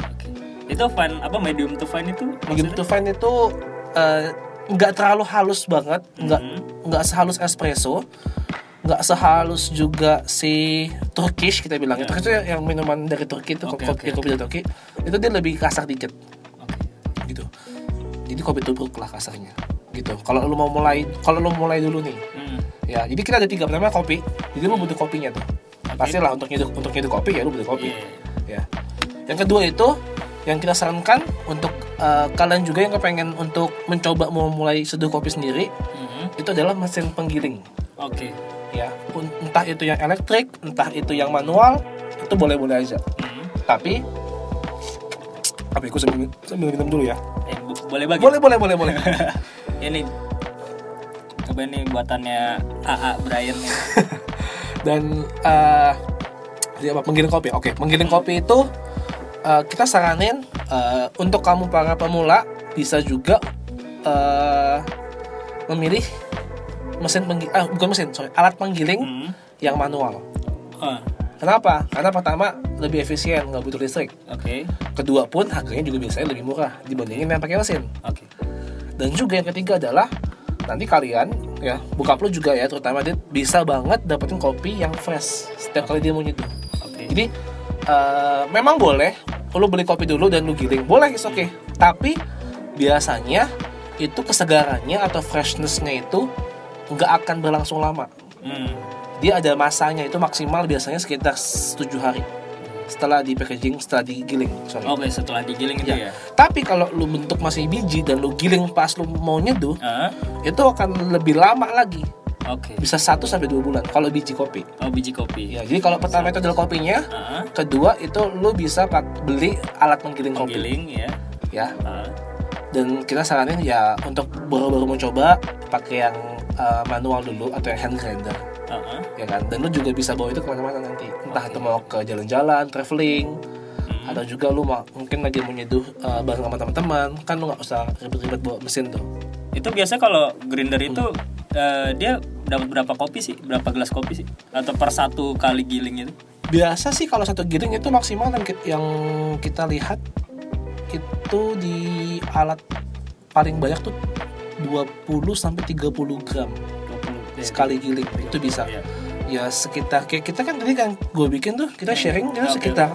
Oke. 0.00 0.28
Itu 0.66 0.88
fine 0.88 1.18
apa 1.18 1.36
medium 1.36 1.74
to 1.74 1.84
fine 1.84 2.08
itu? 2.08 2.24
medium 2.46 2.70
to 2.70 2.82
fine 2.82 3.04
itu 3.04 3.32
eh, 3.92 4.32
nggak 4.64 4.94
terlalu 4.94 5.24
halus 5.24 5.64
banget 5.64 6.00
nggak 6.16 6.40
Mhm. 6.40 6.88
nggak 6.88 7.02
sehalus 7.02 7.36
espresso 7.36 8.00
nggak 8.84 9.00
sehalus 9.00 9.72
juga 9.72 10.20
si 10.24 10.86
Turkish 11.12 11.64
kita 11.64 11.80
bilang 11.80 11.96
Ya. 11.96 12.04
Turkish 12.04 12.28
itu 12.28 12.32
yang, 12.44 12.60
minuman 12.60 13.08
dari 13.08 13.24
Turki 13.24 13.56
itu 13.56 13.64
Oke, 13.64 13.80
kopi, 13.82 14.12
kopi 14.12 14.28
dari 14.28 14.38
Turki 14.38 14.60
itu 15.00 15.16
dia 15.16 15.30
lebih 15.30 15.56
kasar 15.56 15.88
dikit 15.88 16.12
Oke. 16.60 16.76
gitu 17.26 17.44
jadi 18.24 18.40
kopi 18.40 18.60
tubruk 18.60 18.92
lah 18.96 19.08
kasarnya 19.08 19.56
gitu 19.90 20.20
kalau 20.20 20.44
lu 20.44 20.52
mau 20.52 20.68
mulai 20.68 21.08
kalau 21.20 21.40
lu 21.40 21.48
mulai 21.50 21.80
dulu 21.80 22.00
nih 22.00 22.16
Hmm. 22.36 22.60
ya 22.84 23.08
jadi 23.08 23.20
kita 23.20 23.36
ada 23.40 23.48
tiga 23.48 23.64
pertama 23.64 23.88
kopi 23.88 24.20
jadi 24.52 24.64
lu 24.66 24.76
butuh 24.76 24.98
kopinya 24.98 25.32
tuh 25.32 25.40
Oke. 25.40 25.96
pastilah 25.96 26.36
untuk 26.36 26.46
nyeduh 26.46 26.68
untuk 26.68 26.92
nyeduh 26.92 27.08
kopi 27.10 27.30
ya 27.32 27.42
lu 27.42 27.50
butuh 27.50 27.64
kopi 27.66 27.88
Iya. 28.44 28.60
ya 28.60 28.62
yang 29.24 29.38
kedua 29.40 29.64
itu 29.64 29.88
yang 30.44 30.60
kita 30.60 30.76
sarankan 30.76 31.24
untuk 31.48 31.72
eh, 31.96 32.26
kalian 32.36 32.62
juga 32.62 32.84
yang 32.84 32.92
kepengen 32.92 33.32
untuk 33.34 33.72
mencoba 33.86 34.28
memulai 34.28 34.84
seduh 34.84 35.08
kopi 35.08 35.32
sendiri 35.32 35.72
Mhm. 35.72 36.36
itu 36.36 36.48
adalah 36.50 36.76
mesin 36.76 37.08
penggiling 37.10 37.64
Oke. 37.96 38.28
Pun- 38.28 38.53
entah 39.54 39.70
itu 39.70 39.86
yang 39.86 39.98
elektrik 40.02 40.50
entah 40.66 40.90
itu 40.90 41.14
yang 41.14 41.30
manual 41.30 41.78
itu 42.18 42.34
boleh 42.34 42.58
boleh 42.58 42.82
aja. 42.82 42.98
Mhm. 43.22 43.42
tapi 43.62 44.02
tapi 45.70 45.84
aku 45.86 45.98
sambil, 46.02 46.26
sambil 46.42 46.74
minum 46.74 46.90
dulu 46.90 47.06
ya? 47.06 47.14
Eh, 47.46 47.54
bo- 47.62 47.86
boleh 47.86 48.06
bagi? 48.10 48.18
boleh 48.18 48.42
boleh 48.42 48.58
boleh 48.58 48.74
boleh. 48.74 48.94
Ini 49.78 50.02
coba 51.46 51.60
ini 51.62 51.86
buatannya 51.86 52.40
AA 52.82 53.10
Brian 53.22 53.58
dan 54.86 55.22
eh 55.46 55.92
jadi 56.82 56.90
apa 56.90 57.06
penggiling 57.06 57.30
kopi. 57.30 57.54
Oke 57.54 57.70
penggiling 57.78 58.10
kopi 58.10 58.42
itu 58.42 58.66
eh, 59.46 59.62
kita 59.70 59.86
saranin 59.86 60.42
eh, 60.66 61.06
untuk 61.22 61.46
kamu 61.46 61.70
para 61.70 61.94
pemula 61.94 62.42
bisa 62.74 62.98
juga 62.98 63.38
eh, 64.02 64.78
memilih 65.70 66.02
mesin 66.98 67.24
penggiling 67.24 67.52
ah, 67.52 67.66
bukan 67.66 67.88
mesin 67.90 68.08
sorry 68.10 68.30
alat 68.34 68.54
penggiling 68.54 69.00
Hmm. 69.02 69.30
yang 69.58 69.74
manual 69.74 70.20
Oh, 70.74 70.98
kenapa 71.38 71.86
karena 71.88 72.10
pertama 72.10 72.46
lebih 72.76 73.00
efisien 73.00 73.46
nggak 73.46 73.62
butuh 73.62 73.80
listrik 73.80 74.10
Oke. 74.26 74.66
kedua 74.92 75.24
pun 75.24 75.48
harganya 75.48 75.86
juga 75.86 76.02
biasanya 76.02 76.26
lebih 76.28 76.44
murah 76.44 76.72
dibandingin 76.84 77.26
yang 77.26 77.40
pakai 77.40 77.56
mesin 77.56 77.82
Oke. 78.02 78.26
dan 78.94 79.08
juga 79.12 79.38
yang 79.38 79.48
ketiga 79.48 79.78
adalah 79.78 80.10
nanti 80.64 80.84
kalian 80.84 81.28
ya 81.60 81.76
buka 81.94 82.16
lu 82.18 82.28
juga 82.28 82.52
ya 82.52 82.64
terutama 82.64 83.00
dia 83.00 83.16
bisa 83.30 83.64
banget 83.64 84.00
dapetin 84.02 84.36
kopi 84.36 84.76
yang 84.76 84.92
fresh 84.92 85.48
setiap 85.56 85.88
kali 85.88 86.00
dia 86.00 86.12
mau 86.12 86.20
nyeduh 86.20 86.44
Oke. 86.82 87.08
jadi 87.08 87.24
eh, 87.84 88.42
memang 88.48 88.76
boleh 88.76 89.12
lu 89.54 89.70
beli 89.70 89.86
kopi 89.86 90.04
dulu 90.04 90.26
dan 90.26 90.42
lu 90.42 90.52
giling 90.52 90.82
boleh 90.82 91.14
is 91.14 91.22
oke 91.22 91.46
tapi 91.78 92.18
biasanya 92.74 93.46
itu 93.96 94.20
kesegarannya 94.20 94.98
atau 94.98 95.22
freshnessnya 95.22 96.02
itu 96.02 96.26
nggak 96.86 97.10
akan 97.18 97.36
berlangsung 97.38 97.78
lama 97.78 98.06
Hmm. 98.40 98.76
dia 99.18 99.38
ada 99.38 99.54
masanya 99.54 100.04
itu 100.04 100.16
maksimal 100.16 100.64
biasanya 100.64 101.00
sekitar 101.00 101.32
7 101.32 101.80
hari 101.96 102.20
setelah 102.84 103.24
di 103.24 103.32
packaging 103.32 103.80
setelah 103.80 104.04
digiling 104.04 104.52
sorry 104.66 104.84
Oke, 104.84 105.08
setelah 105.08 105.40
digiling 105.40 105.80
itu 105.80 105.88
Ya. 105.88 105.96
ya. 105.98 106.10
tapi 106.32 106.60
kalau 106.60 106.84
lu 106.90 107.08
bentuk 107.08 107.40
masih 107.40 107.64
biji 107.64 108.04
dan 108.04 108.20
lu 108.20 108.32
giling 108.34 108.68
pas 108.68 108.92
lu 108.94 109.08
mau 109.08 109.40
nyeduh 109.40 109.80
Ah, 109.80 110.12
itu 110.42 110.60
akan 110.60 110.92
lebih 111.10 111.34
lama 111.34 111.64
lagi 111.72 112.04
Oke. 112.44 112.76
bisa 112.76 113.00
1 113.00 113.24
sampai 113.24 113.48
dua 113.48 113.64
bulan 113.64 113.80
kalau 113.82 114.12
biji 114.12 114.36
kopi 114.36 114.60
Oh, 114.78 114.92
biji 114.92 115.08
kopi. 115.08 115.56
ya 115.56 115.64
jadi 115.64 115.80
kalau 115.80 115.96
pertama 115.96 116.28
itu 116.28 116.38
adalah 116.38 116.56
kopinya 116.58 117.00
Ah, 117.08 117.42
kedua 117.48 117.96
itu 117.96 118.20
lu 118.30 118.52
bisa 118.52 118.84
pak 118.84 119.24
beli 119.24 119.56
alat 119.80 120.04
menggiling 120.04 120.36
kopi 120.36 120.52
penggiling 120.52 120.82
ya. 120.92 121.08
ya 121.50 121.66
Ah, 121.80 122.04
dan 122.70 123.00
kita 123.00 123.24
saranin 123.24 123.56
ya 123.58 123.96
untuk 124.04 124.28
baru-baru 124.44 124.84
mau 124.84 124.98
coba 125.00 125.40
pakai 125.70 126.04
yang 126.04 126.16
uh, 126.58 126.82
manual 126.88 127.20
dulu 127.22 127.50
atau 127.54 127.68
yang 127.70 127.80
hand 127.80 127.96
grinder 128.00 128.36
ah. 128.70 129.00
ya 129.14 129.26
kan 129.26 129.42
dan 129.46 129.62
lu 129.62 129.68
juga 129.70 129.90
bisa 129.94 130.12
bawa 130.16 130.32
itu 130.34 130.40
ke 130.42 130.48
mana-mana 130.48 130.78
nanti 130.82 131.06
entah 131.06 131.44
itu 131.46 131.58
mau 131.60 131.78
ke 131.84 132.02
jalan-jalan 132.06 132.64
traveling 132.70 133.28
Hmm. 133.84 134.16
atau 134.16 134.24
juga 134.24 134.48
lu 134.48 134.64
mau 134.64 134.80
mungkin 134.96 135.20
lagi 135.20 135.44
mau 135.44 135.52
nyeduh 135.52 135.84
uh, 136.00 136.24
bareng 136.24 136.48
sama 136.48 136.56
teman-teman 136.56 137.08
kan 137.28 137.36
lu 137.36 137.52
nggak 137.52 137.60
usah 137.60 137.84
ribet-ribet 138.00 138.40
bawa 138.40 138.56
mesin 138.64 138.88
tuh 138.88 139.00
Itu 139.52 139.68
biasa 139.68 140.00
kalau 140.00 140.32
grinder 140.48 140.80
itu 140.80 141.04
Hmm. 141.04 141.60
eh, 141.60 141.90
dia 141.94 142.12
dapat 142.48 142.66
berapa 142.66 142.92
kopi 142.98 143.22
sih? 143.22 143.38
Berapa 143.38 143.70
gelas 143.70 143.94
kopi 143.94 144.18
sih? 144.18 144.26
Atau 144.50 144.74
per 144.74 144.90
satu 144.90 145.38
kali 145.38 145.62
giling 145.62 146.08
itu? 146.08 146.12
biasa 146.50 146.92
sih 146.92 147.08
kalau 147.08 147.24
satu 147.24 147.42
giling 147.48 147.72
itu 147.74 147.88
maksimal 147.88 148.28
yang 148.28 148.44
kita, 148.44 148.62
yang 148.68 148.84
kita 149.40 149.64
lihat 149.64 149.98
itu 150.92 151.40
di 151.58 151.76
alat 152.30 152.60
paling 153.32 153.58
banyak 153.58 153.80
tuh 153.82 153.94
20 154.64 155.04
sampai 155.34 155.62
30 155.68 155.92
gram. 156.24 156.50
20 157.36 157.44
sekali 157.44 157.76
giling 157.76 158.08
itu 158.18 158.36
bisa. 158.40 158.64
Ya. 158.64 158.80
ya 159.24 159.44
sekitar 159.48 160.04
kayak 160.04 160.24
kita 160.24 160.40
kan 160.40 160.56
tadi 160.56 160.72
kan 160.72 160.96
gue 160.96 161.26
bikin 161.28 161.56
tuh 161.56 161.68
kita 161.72 161.92
sharing 161.92 162.32
itu 162.32 162.40
Oke. 162.40 162.56
sekitar 162.56 162.92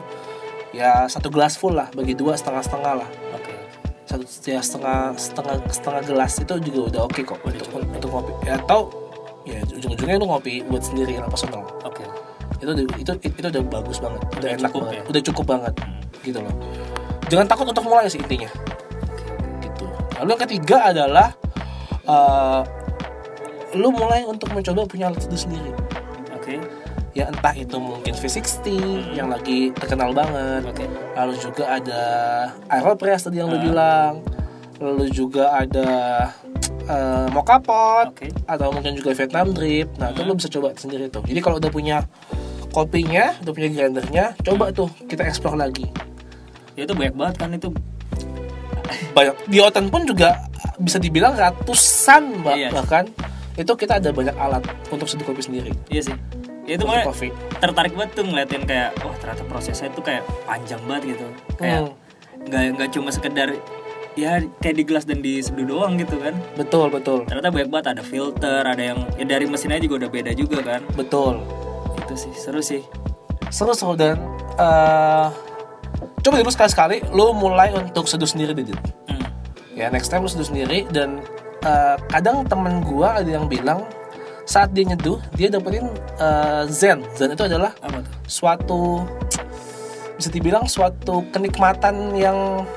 ya 0.70 1.06
satu 1.06 1.28
gelas 1.28 1.58
full 1.58 1.74
lah 1.74 1.90
bagi 1.92 2.14
dua 2.14 2.34
setengah 2.34 2.62
setengah 2.62 2.94
lah. 3.02 3.10
Oke. 3.34 3.54
satu 4.06 4.24
ya 4.46 4.62
setengah 4.62 5.14
setengah 5.14 5.56
setengah 5.70 6.02
gelas 6.04 6.34
itu 6.38 6.54
juga 6.62 6.80
udah 6.90 7.02
oke 7.06 7.22
kok 7.22 7.38
Udah 7.40 7.50
untuk 7.52 7.66
cukup. 7.68 7.82
untuk 7.94 8.10
ngopi. 8.10 8.32
Ya 8.46 8.54
atau 8.58 8.82
ya 9.44 9.60
ujung-ujungnya 9.66 10.18
lu 10.18 10.28
ngopi 10.28 10.62
buat 10.66 10.82
sendiri 10.82 11.18
yang 11.18 11.26
personal. 11.26 11.66
Oke. 11.82 12.06
itu 12.60 12.68
udah- 12.68 12.98
itu 12.98 13.12
itu 13.24 13.48
udah 13.48 13.64
bagus 13.66 13.98
banget. 13.98 14.20
Udah, 14.20 14.36
Udah 14.36 14.50
enak 14.52 14.70
cukup 14.70 14.82
banget. 14.84 14.94
ya? 14.94 15.04
udah 15.10 15.22
cukup 15.24 15.46
banget. 15.46 15.74
Hmm. 15.80 15.98
gitu 16.20 16.40
loh. 16.44 16.56
Jangan 17.30 17.46
takut 17.48 17.66
untuk 17.66 17.86
mulai 17.86 18.06
sih 18.06 18.20
intinya. 18.20 18.50
Gitu. 19.64 19.86
Lalu 20.20 20.30
yang 20.30 20.42
ketiga 20.44 20.78
adalah 20.92 21.28
eh, 22.10 22.62
lu 23.72 23.94
mulai 23.94 24.26
untuk 24.26 24.50
mencoba 24.50 24.82
punya 24.84 25.08
alat 25.08 25.22
itu 25.22 25.38
sendiri 25.40 25.70
Oke. 26.34 26.58
ya 27.12 27.30
entah 27.30 27.54
itu 27.54 27.78
mungkin 27.78 28.12
V60 28.12 28.66
yang 29.14 29.30
lagi 29.30 29.70
terkenal 29.72 30.10
banget 30.12 30.66
Oke. 30.66 30.86
lalu 31.14 31.38
juga 31.38 31.64
ada 31.72 32.02
Aeropress 32.68 33.26
tadi 33.26 33.38
yang 33.38 33.48
lu 33.48 33.56
Ah. 33.56 33.62
bilang 33.62 34.14
lalu 34.78 35.06
juga 35.10 35.54
ada 35.54 35.90
eh, 36.82 37.28
Mocha 37.30 37.58
Pot 37.60 38.18
Oke. 38.18 38.34
atau 38.44 38.72
mungkin 38.72 38.98
juga 38.98 39.14
Vietnam 39.14 39.54
Drip 39.54 39.94
nah 39.96 40.10
itu 40.10 40.22
lu 40.24 40.34
bisa 40.34 40.50
coba 40.50 40.74
sendiri 40.74 41.06
tuh 41.08 41.22
jadi 41.22 41.40
kalau 41.40 41.62
udah 41.62 41.70
punya 41.70 42.10
kopinya 42.70 43.38
udah 43.40 43.54
punya 43.54 43.70
grindernya 43.70 44.26
coba 44.40 44.70
tuh 44.72 44.90
kita 45.06 45.22
explore 45.24 45.54
lagi 45.56 45.86
Ya 46.74 46.88
itu 46.88 46.96
banyak 46.96 47.12
banget 47.12 47.36
kan 47.38 47.50
itu. 47.52 47.70
banyak 49.12 49.36
di 49.46 49.60
Oten 49.60 49.92
pun 49.92 50.02
juga 50.02 50.49
bisa 50.80 50.98
dibilang 50.98 51.36
ratusan 51.36 52.40
mbak 52.40 52.56
Iya. 52.56 52.70
bahkan 52.72 53.04
itu 53.54 53.72
kita 53.76 54.00
ada 54.00 54.10
banyak 54.10 54.34
alat 54.34 54.64
untuk 54.88 55.06
seduh 55.06 55.24
kopi 55.24 55.42
sendiri 55.42 55.72
Iya 55.88 56.02
sih. 56.08 56.16
Ya 56.64 56.78
itu 56.78 56.86
kopi 56.86 57.34
tertarik 57.58 57.92
banget 57.92 58.14
tuh 58.14 58.24
ngeliatin 58.24 58.64
kayak 58.64 58.94
wah 59.02 59.12
ternyata 59.18 59.44
prosesnya 59.44 59.88
itu 59.88 60.00
kayak 60.00 60.24
panjang 60.46 60.80
banget 60.86 61.04
gitu. 61.14 61.26
Kayak 61.56 61.80
Hmm. 61.82 61.94
nggak 62.40 62.62
nggak 62.74 62.90
cuma 62.94 63.10
sekedar 63.10 63.50
ya 64.14 64.32
kayak 64.60 64.76
di 64.76 64.84
gelas 64.84 65.04
dan 65.04 65.20
di 65.20 65.40
seduh 65.40 65.66
doang 65.66 65.98
gitu 65.98 66.16
kan. 66.16 66.38
betul 66.54 66.88
betul 66.88 67.26
Ternyata 67.26 67.50
banyak 67.50 67.70
banget 67.70 67.88
ada 67.90 68.04
filter, 68.04 68.62
ada 68.62 68.80
yang 68.86 69.02
ya 69.16 69.26
dari 69.26 69.44
mesinnya 69.44 69.78
juga 69.78 70.06
udah 70.06 70.10
beda 70.10 70.32
juga 70.32 70.60
kan. 70.62 70.82
betul 70.94 71.42
Itu 71.98 72.14
sih 72.16 72.32
seru 72.34 72.62
sih. 72.62 72.86
seru 73.50 73.74
seru 73.74 73.98
dan 73.98 74.22
eh, 74.56 75.26
coba 76.22 76.36
dulu 76.38 76.54
sekali 76.54 76.70
sekali 76.70 76.98
lu 77.10 77.34
mulai 77.34 77.74
untuk 77.74 78.06
seduh 78.06 78.30
sendiri 78.30 78.54
deh 78.54 78.62
Dit. 78.64 78.78
Hmm. 79.08 79.09
Ya 79.80 79.88
next 79.88 80.10
time 80.10 80.22
lu 80.22 80.28
seduh 80.28 80.44
sendiri 80.46 80.84
dan 80.90 81.24
eh, 81.62 81.96
kadang 82.08 82.44
temen 82.44 82.84
gua 82.84 83.18
ada 83.18 83.30
yang 83.30 83.48
bilang 83.48 83.88
saat 84.44 84.70
dia 84.70 84.84
nyeduh 84.84 85.18
dia 85.32 85.48
dapetin 85.48 85.88
eh, 86.18 86.64
zen 86.68 87.00
zen 87.14 87.32
itu 87.32 87.44
adalah 87.46 87.72
Apa 87.80 88.02
tuh? 88.02 88.14
suatu 88.28 88.82
bisa 90.14 90.28
dibilang 90.28 90.68
suatu 90.68 91.24
kenikmatan 91.32 92.12
yang 92.14 92.68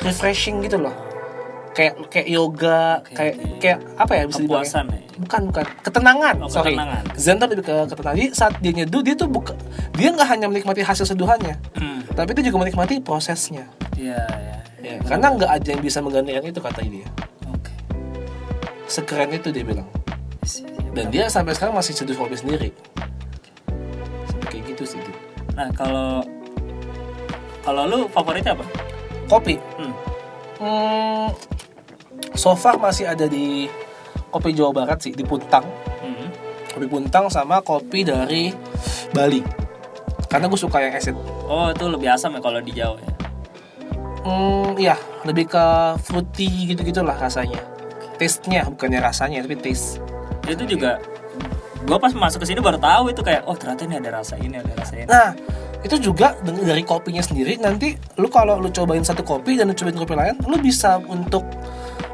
refreshing 0.00 0.62
gitu 0.62 0.78
loh 0.78 0.94
kayak 1.74 1.98
kayak 2.06 2.28
yoga 2.30 3.02
Oke, 3.02 3.10
kayak 3.12 3.34
oke. 3.34 3.58
kayak 3.58 3.78
apa 3.98 4.12
ya 4.14 4.22
bisa 4.24 4.38
dibilang 4.38 4.62
Kepuasan 4.62 4.84
ya. 4.86 4.98
bukan 5.16 5.40
bukan 5.50 5.64
ketenangan 5.82 6.34
Oh, 6.38 6.46
sorry 6.48 6.70
ketenangan. 6.70 7.02
zen 7.16 7.36
tuh 7.36 7.46
lebih 7.48 7.64
ke 7.64 7.74
ketenangan 7.84 8.14
jadi 8.14 8.28
saat 8.30 8.54
dia 8.60 8.72
nyeduh 8.72 9.02
dia 9.02 9.14
tuh 9.14 9.26
buka 9.26 9.54
dia 9.92 10.08
nggak 10.08 10.28
hanya 10.28 10.46
menikmati 10.46 10.80
hasil 10.80 11.02
seduhannya 11.04 11.58
Hmm. 11.74 12.06
tapi 12.14 12.30
dia 12.32 12.46
juga 12.46 12.62
menikmati 12.62 13.02
prosesnya 13.02 13.66
Iya, 13.94 14.22
iya. 14.22 14.53
Ya 14.84 15.00
karena 15.00 15.26
nggak 15.32 15.50
ada 15.50 15.68
yang 15.72 15.80
bisa 15.80 15.98
menggantikan 16.04 16.44
itu 16.44 16.60
kata 16.60 16.84
dia 16.84 17.08
Oke. 17.48 17.72
sekeren 18.84 19.32
itu 19.32 19.48
dia 19.48 19.64
bilang 19.64 19.88
dan 20.94 21.10
dia 21.10 21.26
sampai 21.26 21.56
sekarang 21.56 21.74
masih 21.74 21.96
seduh 21.96 22.14
kopi 22.14 22.36
sendiri 22.36 22.70
sampai 24.30 24.46
kayak 24.46 24.62
gitu 24.70 24.84
sih. 24.86 25.00
Nah, 25.58 25.66
kalau 25.74 26.22
kalau 27.64 27.82
lu 27.88 27.98
favoritnya 28.06 28.54
apa? 28.54 28.62
kopi 29.26 29.56
Hmm. 29.74 29.94
Hmm, 30.54 31.28
so 32.36 32.54
far 32.54 32.78
masih 32.78 33.10
ada 33.10 33.26
di 33.26 33.66
kopi 34.30 34.54
Jawa 34.54 34.70
Barat 34.70 35.02
sih 35.02 35.10
di 35.10 35.24
Puntang 35.26 35.66
Hmm. 35.98 36.28
kopi 36.70 36.86
Puntang 36.86 37.26
sama 37.26 37.58
kopi 37.58 38.06
dari 38.06 38.54
Bali 39.10 39.42
karena 40.28 40.46
gue 40.46 40.60
suka 40.60 40.78
yang 40.78 40.94
acid 40.94 41.14
Oh, 41.44 41.70
itu 41.70 41.84
lebih 41.86 42.10
asam 42.10 42.34
ya 42.34 42.40
kalau 42.40 42.58
di 42.58 42.70
Jawa 42.70 42.98
ya. 42.98 43.13
Hmm, 44.24 44.74
iya, 44.80 44.96
lebih 45.22 45.46
ke 45.46 45.64
fruity 46.00 46.72
gitu-gitulah 46.72 47.14
rasanya. 47.14 47.60
Taste-nya 48.16 48.64
bukannya 48.72 49.00
rasanya, 49.04 49.44
tapi 49.44 49.56
taste. 49.60 50.00
Itu 50.48 50.64
juga 50.64 50.96
gua 51.84 52.00
pas 52.00 52.16
masuk 52.16 52.40
ke 52.40 52.46
sini 52.48 52.64
baru 52.64 52.80
tahu 52.80 53.12
itu 53.12 53.20
kayak 53.20 53.44
oh 53.44 53.52
ternyata 53.52 53.84
ini 53.84 54.00
ada 54.00 54.10
rasa 54.16 54.40
ini, 54.40 54.56
ada 54.56 54.72
rasa 54.72 54.96
ini. 54.96 55.04
Nah, 55.04 55.36
itu 55.84 56.00
juga 56.00 56.32
dari 56.40 56.80
kopinya 56.80 57.20
sendiri 57.20 57.60
nanti 57.60 57.92
lu 58.16 58.32
kalau 58.32 58.56
lu 58.56 58.72
cobain 58.72 59.04
satu 59.04 59.20
kopi 59.20 59.60
dan 59.60 59.68
lu 59.68 59.76
cobain 59.76 59.92
kopi 59.92 60.14
lain, 60.16 60.36
lu 60.48 60.56
bisa 60.56 60.96
untuk 61.04 61.44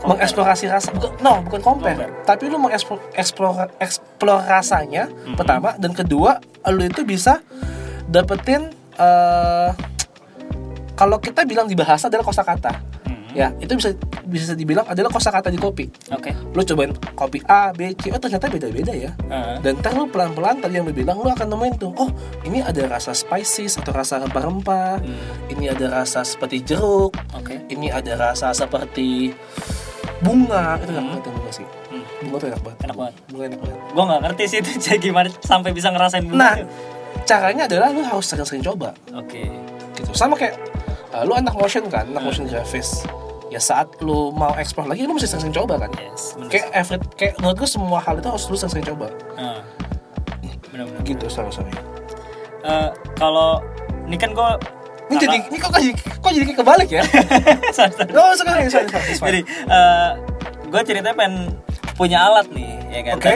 mengeksplorasi 0.02 0.66
rasa 0.66 0.90
bukan 0.90 1.12
no 1.22 1.44
bukan 1.46 1.60
compare, 1.62 1.94
Compare. 1.94 2.24
tapi 2.26 2.48
lu 2.48 2.56
mengeksplor 2.58 2.98
explore, 3.14 3.68
explore 3.78 4.42
rasanya 4.48 5.06
Mhm. 5.06 5.36
pertama 5.36 5.76
dan 5.76 5.92
kedua 5.92 6.40
lu 6.66 6.82
itu 6.82 7.04
bisa 7.04 7.38
dapetin 8.08 8.72
eh 8.98 9.70
kalau 11.00 11.16
kita 11.16 11.42
bilang 11.42 11.64
di 11.64 11.72
bahasa 11.72 12.06
adalah 12.06 12.20
kosakata 12.22 12.76
Hmm. 13.00 13.32
ya 13.32 13.48
itu 13.56 13.72
bisa 13.72 13.90
bisa 14.26 14.52
dibilang 14.52 14.84
adalah 14.84 15.08
kosakata 15.08 15.48
di 15.48 15.56
kopi 15.56 15.86
Oke. 16.10 16.34
lu 16.50 16.60
cobain 16.60 16.90
kopi 17.14 17.40
A, 17.44 17.70
B, 17.70 17.94
C, 17.94 18.10
oh 18.10 18.18
ternyata 18.18 18.46
beda-beda 18.46 18.90
ya. 18.90 19.10
Heeh. 19.24 19.56
Dan 19.60 19.78
ntar 19.78 19.94
lu 19.94 20.06
pelan-pelan 20.06 20.58
tadi 20.58 20.74
yang 20.74 20.84
lu 20.84 20.90
bilang, 20.90 21.16
lu 21.16 21.28
akan 21.28 21.46
nemuin 21.46 21.74
tuh, 21.76 21.94
oh 21.94 22.10
ini 22.42 22.58
ada 22.58 22.84
rasa 22.86 23.10
spices 23.12 23.76
atau 23.76 23.92
rasa 23.92 24.18
rempah-rempah, 24.18 24.98
Hmm. 24.98 25.48
ini 25.48 25.66
ada 25.66 25.86
rasa 25.92 26.20
seperti 26.22 26.62
jeruk, 26.64 27.14
Oke. 27.32 27.64
ini 27.66 27.86
ada 27.88 28.12
rasa 28.16 28.50
seperti 28.50 29.30
bunga, 30.20 30.76
itu 30.78 30.90
enak 30.90 31.04
Hmm. 31.06 31.22
banget 31.22 31.54
sih. 31.54 31.66
Hmm. 31.88 32.04
Bunga 32.20 32.36
tuh 32.36 32.48
enak 32.48 32.60
banget. 32.60 32.78
Enak 32.82 32.96
banget. 32.96 33.14
Bunga 33.26 33.44
enak 33.46 33.60
banget. 33.60 33.78
Gua 33.90 34.04
nggak 34.06 34.20
ngerti 34.22 34.42
sih 34.46 34.58
itu 34.58 34.70
jadi 34.84 34.98
gimana 35.00 35.28
sampai 35.40 35.70
bisa 35.70 35.88
ngerasain 35.88 36.24
bunga 36.24 36.38
Nah, 36.40 36.54
itu. 36.56 36.66
caranya 37.24 37.62
adalah 37.66 37.88
lu 37.90 38.02
harus 38.02 38.26
sering-sering 38.26 38.60
coba, 38.60 38.90
Oke. 39.12 39.48
gitu. 39.94 40.10
Sama 40.12 40.34
kayak 40.34 40.54
uh, 41.14 41.22
lu 41.26 41.32
anak 41.34 41.54
motion 41.54 41.86
kan, 41.90 42.06
anak 42.10 42.22
motion 42.22 42.46
grafis. 42.46 43.04
Ya 43.50 43.58
saat 43.58 43.90
lu 43.98 44.30
mau 44.30 44.54
explore 44.54 44.86
lagi, 44.86 45.02
lu 45.02 45.18
mesti 45.18 45.26
sering-sering 45.26 45.54
coba 45.54 45.86
kan. 45.86 45.90
Yes. 45.98 46.38
Bener. 46.38 46.50
Kayak 46.54 46.66
every, 46.70 46.96
kayak 47.18 47.34
menurut 47.42 47.56
gue 47.58 47.68
semua 47.70 47.98
hal 47.98 48.14
itu 48.22 48.28
harus 48.30 48.44
lu 48.46 48.56
sering-sering 48.56 48.86
coba. 48.94 49.10
Heeh. 49.34 49.60
Bener-bener. 50.70 51.02
Gitu, 51.02 51.26
sorry, 51.26 51.50
sorry. 51.50 51.74
Eh, 52.62 52.88
kalau 53.18 53.58
ini 54.06 54.16
kan 54.20 54.30
gua 54.36 54.60
Ini 55.10 55.18
jadi 55.18 55.38
ini 55.50 55.58
kok 55.58 55.74
jadi 55.74 55.90
kok 56.22 56.30
jadi 56.30 56.44
kebalik 56.54 56.86
ya? 56.94 57.02
Sorry, 57.74 57.90
sorry. 57.90 58.14
No, 58.14 58.30
sorry, 58.38 58.70
sorry. 58.70 58.86
Jadi 59.18 59.40
eh 59.66 60.10
gue 60.70 60.80
ceritanya 60.86 61.18
pengen 61.18 61.50
punya 61.98 62.30
alat 62.30 62.46
nih, 62.54 62.78
ya 62.94 63.00
kan? 63.02 63.14
Oke. 63.18 63.34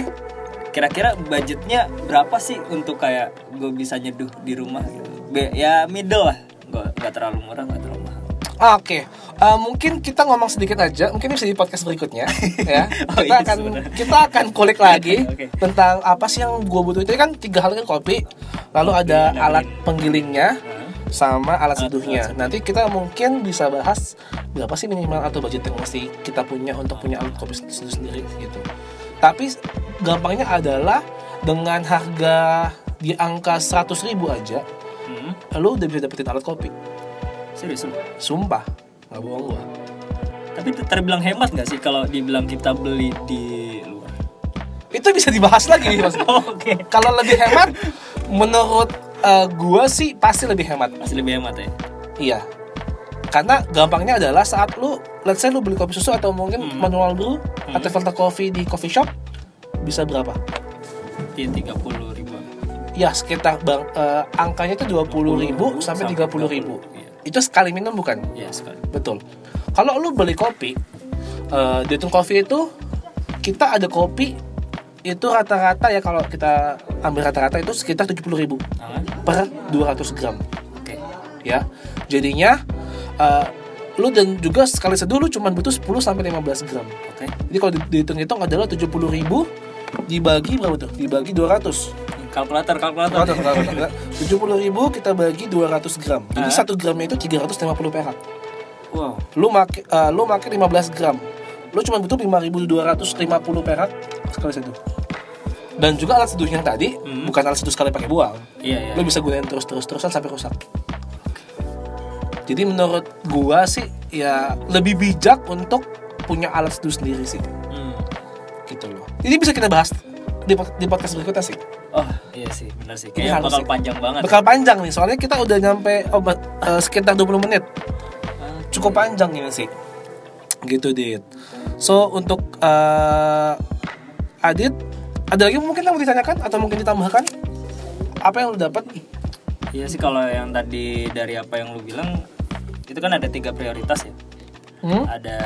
Kira-kira 0.70 1.18
budgetnya 1.18 1.90
berapa 2.06 2.38
sih 2.38 2.62
untuk 2.70 3.02
kayak 3.02 3.34
gue 3.58 3.74
bisa 3.74 3.98
nyeduh 3.98 4.30
di 4.46 4.54
rumah 4.54 4.86
gitu? 4.86 5.34
Be, 5.34 5.50
ya 5.50 5.90
middle 5.90 6.30
lah 6.30 6.38
nggak 6.74 6.88
nggak 6.98 7.12
terlalu 7.14 7.38
murah 7.46 7.64
nggak 7.64 7.80
terlalu 7.80 8.02
mahal 8.02 8.22
Ah, 8.54 8.78
Oke, 8.78 9.02
Eh, 9.34 9.58
mungkin 9.58 9.98
kita 9.98 10.22
ngomong 10.22 10.46
sedikit 10.46 10.78
aja, 10.78 11.10
mungkin 11.10 11.34
bisa 11.34 11.42
di 11.42 11.58
podcast 11.58 11.82
berikutnya, 11.82 12.22
ya. 12.70 12.86
Oh, 13.10 13.18
kita 13.18 13.26
iya, 13.26 13.42
akan 13.42 13.56
sebenarnya. 13.58 13.90
kita 13.98 14.16
akan 14.30 14.44
kulik 14.54 14.78
lagi 14.78 15.16
Oke. 15.26 15.50
tentang 15.58 15.98
apa 16.06 16.30
sih 16.30 16.46
yang 16.46 16.62
gue 16.62 16.80
butuh 16.86 17.02
itu 17.02 17.18
kan 17.18 17.34
tiga 17.34 17.66
hal 17.66 17.74
kan 17.74 17.82
kopi, 17.82 18.22
lalu 18.70 18.94
ada 18.94 19.34
ada 19.34 19.42
alat 19.50 19.66
penggilingnya, 19.82 20.54
Nah, 20.54 20.86
sama 21.10 21.58
alat 21.58 21.82
seduhnya. 21.82 22.30
Nanti 22.38 22.62
kita 22.62 22.86
mungkin 22.86 23.42
bisa 23.42 23.66
bahas 23.66 24.14
berapa 24.54 24.70
sih 24.78 24.86
minimal 24.86 25.18
atau 25.26 25.42
budget 25.42 25.66
yang 25.66 25.74
mesti 25.74 26.06
kita 26.22 26.46
punya 26.46 26.78
untuk 26.78 27.02
punya 27.02 27.18
alat 27.18 27.34
kopi 27.34 27.58
seduh 27.58 27.90
sendiri 27.90 28.22
gitu. 28.38 28.58
Tapi 29.18 29.50
gampangnya 29.98 30.46
adalah 30.46 31.02
dengan 31.42 31.82
harga 31.82 32.70
di 33.02 33.18
angka 33.18 33.58
100.000 33.58 34.14
ribu 34.14 34.30
aja, 34.30 34.62
hmm, 35.34 35.58
lu 35.58 35.74
udah 35.74 35.86
bisa 35.86 36.00
dapetin 36.00 36.26
alat 36.26 36.40
kopi. 36.40 36.70
serius 37.52 37.82
lu 37.82 37.94
Sumpah, 38.16 38.62
nggak 39.08 39.20
bohong 39.20 39.44
gua. 39.48 39.60
tapi 40.54 40.68
terbilang 40.80 41.18
hemat 41.18 41.50
nggak 41.50 41.66
sih 41.66 41.78
kalau 41.78 42.02
dibilang 42.04 42.44
kita 42.44 42.70
beli 42.72 43.10
di 43.24 43.42
luar 43.80 44.10
Itu 44.88 45.10
bisa 45.10 45.28
dibahas 45.28 45.66
lagi 45.66 45.86
nih 45.92 46.00
mas. 46.00 46.14
oke 46.16 46.86
Kalau 46.86 47.10
lebih 47.16 47.34
hemat, 47.36 47.68
menurut 48.26 48.90
eh, 49.20 49.46
gua 49.52 49.86
sih 49.86 50.14
pasti 50.14 50.44
lebih 50.44 50.64
hemat. 50.64 50.94
masih 50.94 51.16
lebih 51.16 51.36
hemat 51.36 51.54
ya 51.56 51.68
Iya. 52.16 52.38
Karena 53.26 53.66
gampangnya 53.66 54.14
adalah 54.16 54.42
saat 54.42 54.78
lu, 54.78 54.94
let's 55.24 55.42
say 55.42 55.50
lu 55.50 55.58
beli 55.58 55.74
kopi 55.74 55.90
susu 55.92 56.10
atau 56.10 56.30
mungkin 56.30 56.62
Hmm. 56.64 56.78
manual 56.78 57.10
brew 57.12 57.34
Hmm. 57.64 57.74
atau 57.74 57.88
filter 57.88 58.12
coffee 58.12 58.48
di 58.48 58.62
coffee 58.62 58.86
shop 58.88 59.10
bisa 59.82 60.02
berapa? 60.02 60.30
di 61.32 61.46
tiga 61.48 61.74
puluh 61.74 62.10
ribu 62.10 62.13
Ya 62.94 63.10
sekitar 63.10 63.58
bang, 63.60 63.82
eh, 63.90 64.22
angkanya 64.36 64.74
itu 64.74 64.86
20.000 64.86 65.34
ribu 65.36 65.66
sampai 65.78 66.06
30.000 66.06 66.46
ribu. 66.48 66.78
Iya. 66.92 67.10
Itu 67.24 67.38
sekali 67.40 67.70
minum 67.70 67.90
bukan? 67.92 68.22
ya 68.32 68.46
sekali 68.48 68.78
Betul. 68.86 69.18
Kalau 69.70 69.98
lu 69.98 70.10
beli 70.10 70.32
kopi, 70.32 70.78
eh 71.48 71.80
di 71.84 71.94
Tun 71.96 72.06
Coffee 72.08 72.40
itu 72.40 72.70
kita 73.40 73.74
ada 73.74 73.84
kopi 73.84 74.38
itu 75.02 75.26
rata-rata 75.26 75.90
ya 75.90 76.00
kalau 76.00 76.22
kita 76.22 76.78
ambil 77.02 77.26
rata-rata 77.26 77.58
itu 77.58 77.74
sekitar 77.74 78.06
70.000 78.06 78.24
ribu 78.38 78.56
Ah, 78.78 78.96
per 79.20 79.44
200 79.68 80.14
gram 80.14 80.38
oke 80.72 80.94
ya. 81.42 81.66
Jadinya 82.06 82.62
eh, 83.18 83.44
lu 83.94 84.08
dan 84.08 84.38
juga 84.38 84.64
sekali 84.64 84.94
seduh 84.94 85.18
lu 85.18 85.28
cuma 85.28 85.50
butuh 85.50 85.68
10 85.70 85.84
sampai 86.00 86.30
15 86.30 86.40
gram. 86.64 86.86
oke 86.86 87.24
Jadi 87.50 87.58
kalau 87.58 87.72
di- 87.74 87.88
dihitung-hitung 87.90 88.40
adalah 88.40 88.64
70.000 88.64 88.88
ribu 89.10 89.44
dibagi 90.06 90.56
berapa 90.56 90.78
tuh? 90.78 90.90
Dibagi 90.90 91.30
200. 91.30 92.03
Kalkulator 92.34 92.76
kalkulator 92.76 93.22
70 93.22 94.26
ribu 94.58 94.90
kita 94.90 95.14
bagi 95.14 95.46
200 95.46 95.70
gram. 95.96 96.26
Jadi 96.28 96.42
Ah. 96.44 96.52
satu 96.52 96.74
gramnya 96.74 97.06
itu 97.08 97.16
350 97.16 97.62
perak. 97.88 98.16
wow 98.90 99.14
Lu 99.34 99.48
make 99.48 99.82
eh, 99.82 100.10
lu 100.10 100.22
make 100.24 100.44
15 100.44 100.58
gram. 100.90 101.14
Lu 101.70 101.80
cuma 101.80 101.98
butuh 101.98 102.18
5250 102.18 103.14
perak 103.60 103.90
sekali 104.30 104.52
seduh. 104.52 104.74
Dan 105.74 105.94
juga 105.94 106.14
alat 106.16 106.30
seduh 106.30 106.46
yang 106.46 106.62
tadi 106.62 106.94
Hmm. 106.94 107.26
bukan 107.26 107.42
alat 107.44 107.58
seduh 107.58 107.70
sekali 107.70 107.90
pakai 107.90 108.06
buang. 108.06 108.34
iya 108.58 108.78
iya 108.80 108.92
Lu 108.94 109.02
bisa 109.02 109.18
gunain 109.18 109.42
terus-terus-terusan 109.42 110.06
sampai 110.08 110.28
rusak. 110.28 110.54
Jadi 112.44 112.62
menurut 112.62 113.02
gua 113.24 113.64
sih 113.64 113.82
ya 114.10 114.52
lebih 114.68 114.94
bijak 114.94 115.42
untuk 115.48 115.82
punya 116.24 116.50
alat 116.50 116.74
seduh 116.74 116.92
sendiri 116.92 117.24
sih 117.24 117.40
Hmm. 117.66 117.94
gitu 118.66 118.86
loh. 118.86 119.06
Ini 119.20 119.34
bisa 119.34 119.50
kita 119.50 119.66
bahas 119.66 119.90
di, 120.44 120.52
di 120.54 120.86
podcast 120.86 121.14
berikutnya 121.14 121.42
sih. 121.42 121.56
Oh 121.94 122.08
iya 122.32 122.50
sih 122.50 122.68
benar 122.74 122.96
sih 122.96 123.08
kayaknya 123.08 123.38
bakal 123.38 123.62
sih. 123.62 123.66
panjang 123.66 123.96
banget 123.96 124.20
Bakal 124.22 124.40
panjang 124.42 124.78
nih, 124.80 124.92
soalnya 124.92 125.16
kita 125.16 125.34
udah 125.38 125.56
nyampe 125.56 125.94
oh, 126.10 126.20
eh, 126.20 126.80
sekitar 126.80 127.14
20 127.14 127.38
menit. 127.40 127.62
Ah, 128.36 128.58
Cukup 128.68 128.92
panjang 128.92 129.30
ini 129.30 129.48
sih. 129.48 129.68
Gitu, 130.60 130.90
Dit. 130.90 131.22
So, 131.76 132.10
untuk 132.10 132.58
eh, 132.58 133.52
Adit, 134.40 134.74
ada 135.26 135.42
lagi 135.44 135.56
mungkin 135.56 135.80
yang 135.80 135.94
mau 135.94 136.02
ditanyakan 136.02 136.36
atau 136.40 136.58
mungkin 136.58 136.76
ditambahkan? 136.78 137.24
Apa 138.20 138.36
yang 138.38 138.52
lu 138.52 138.58
dapat? 138.58 138.84
Iya 139.70 139.86
sih 139.86 139.96
kalau 139.96 140.20
yang 140.20 140.50
tadi 140.50 141.08
dari 141.08 141.34
apa 141.34 141.58
yang 141.58 141.72
lu 141.72 141.80
bilang 141.80 142.22
itu 142.84 142.96
kan 142.96 143.10
ada 143.10 143.26
tiga 143.26 143.50
prioritas 143.50 144.04
ya. 144.04 144.12
Hmm? 144.80 145.08
Ada 145.08 145.38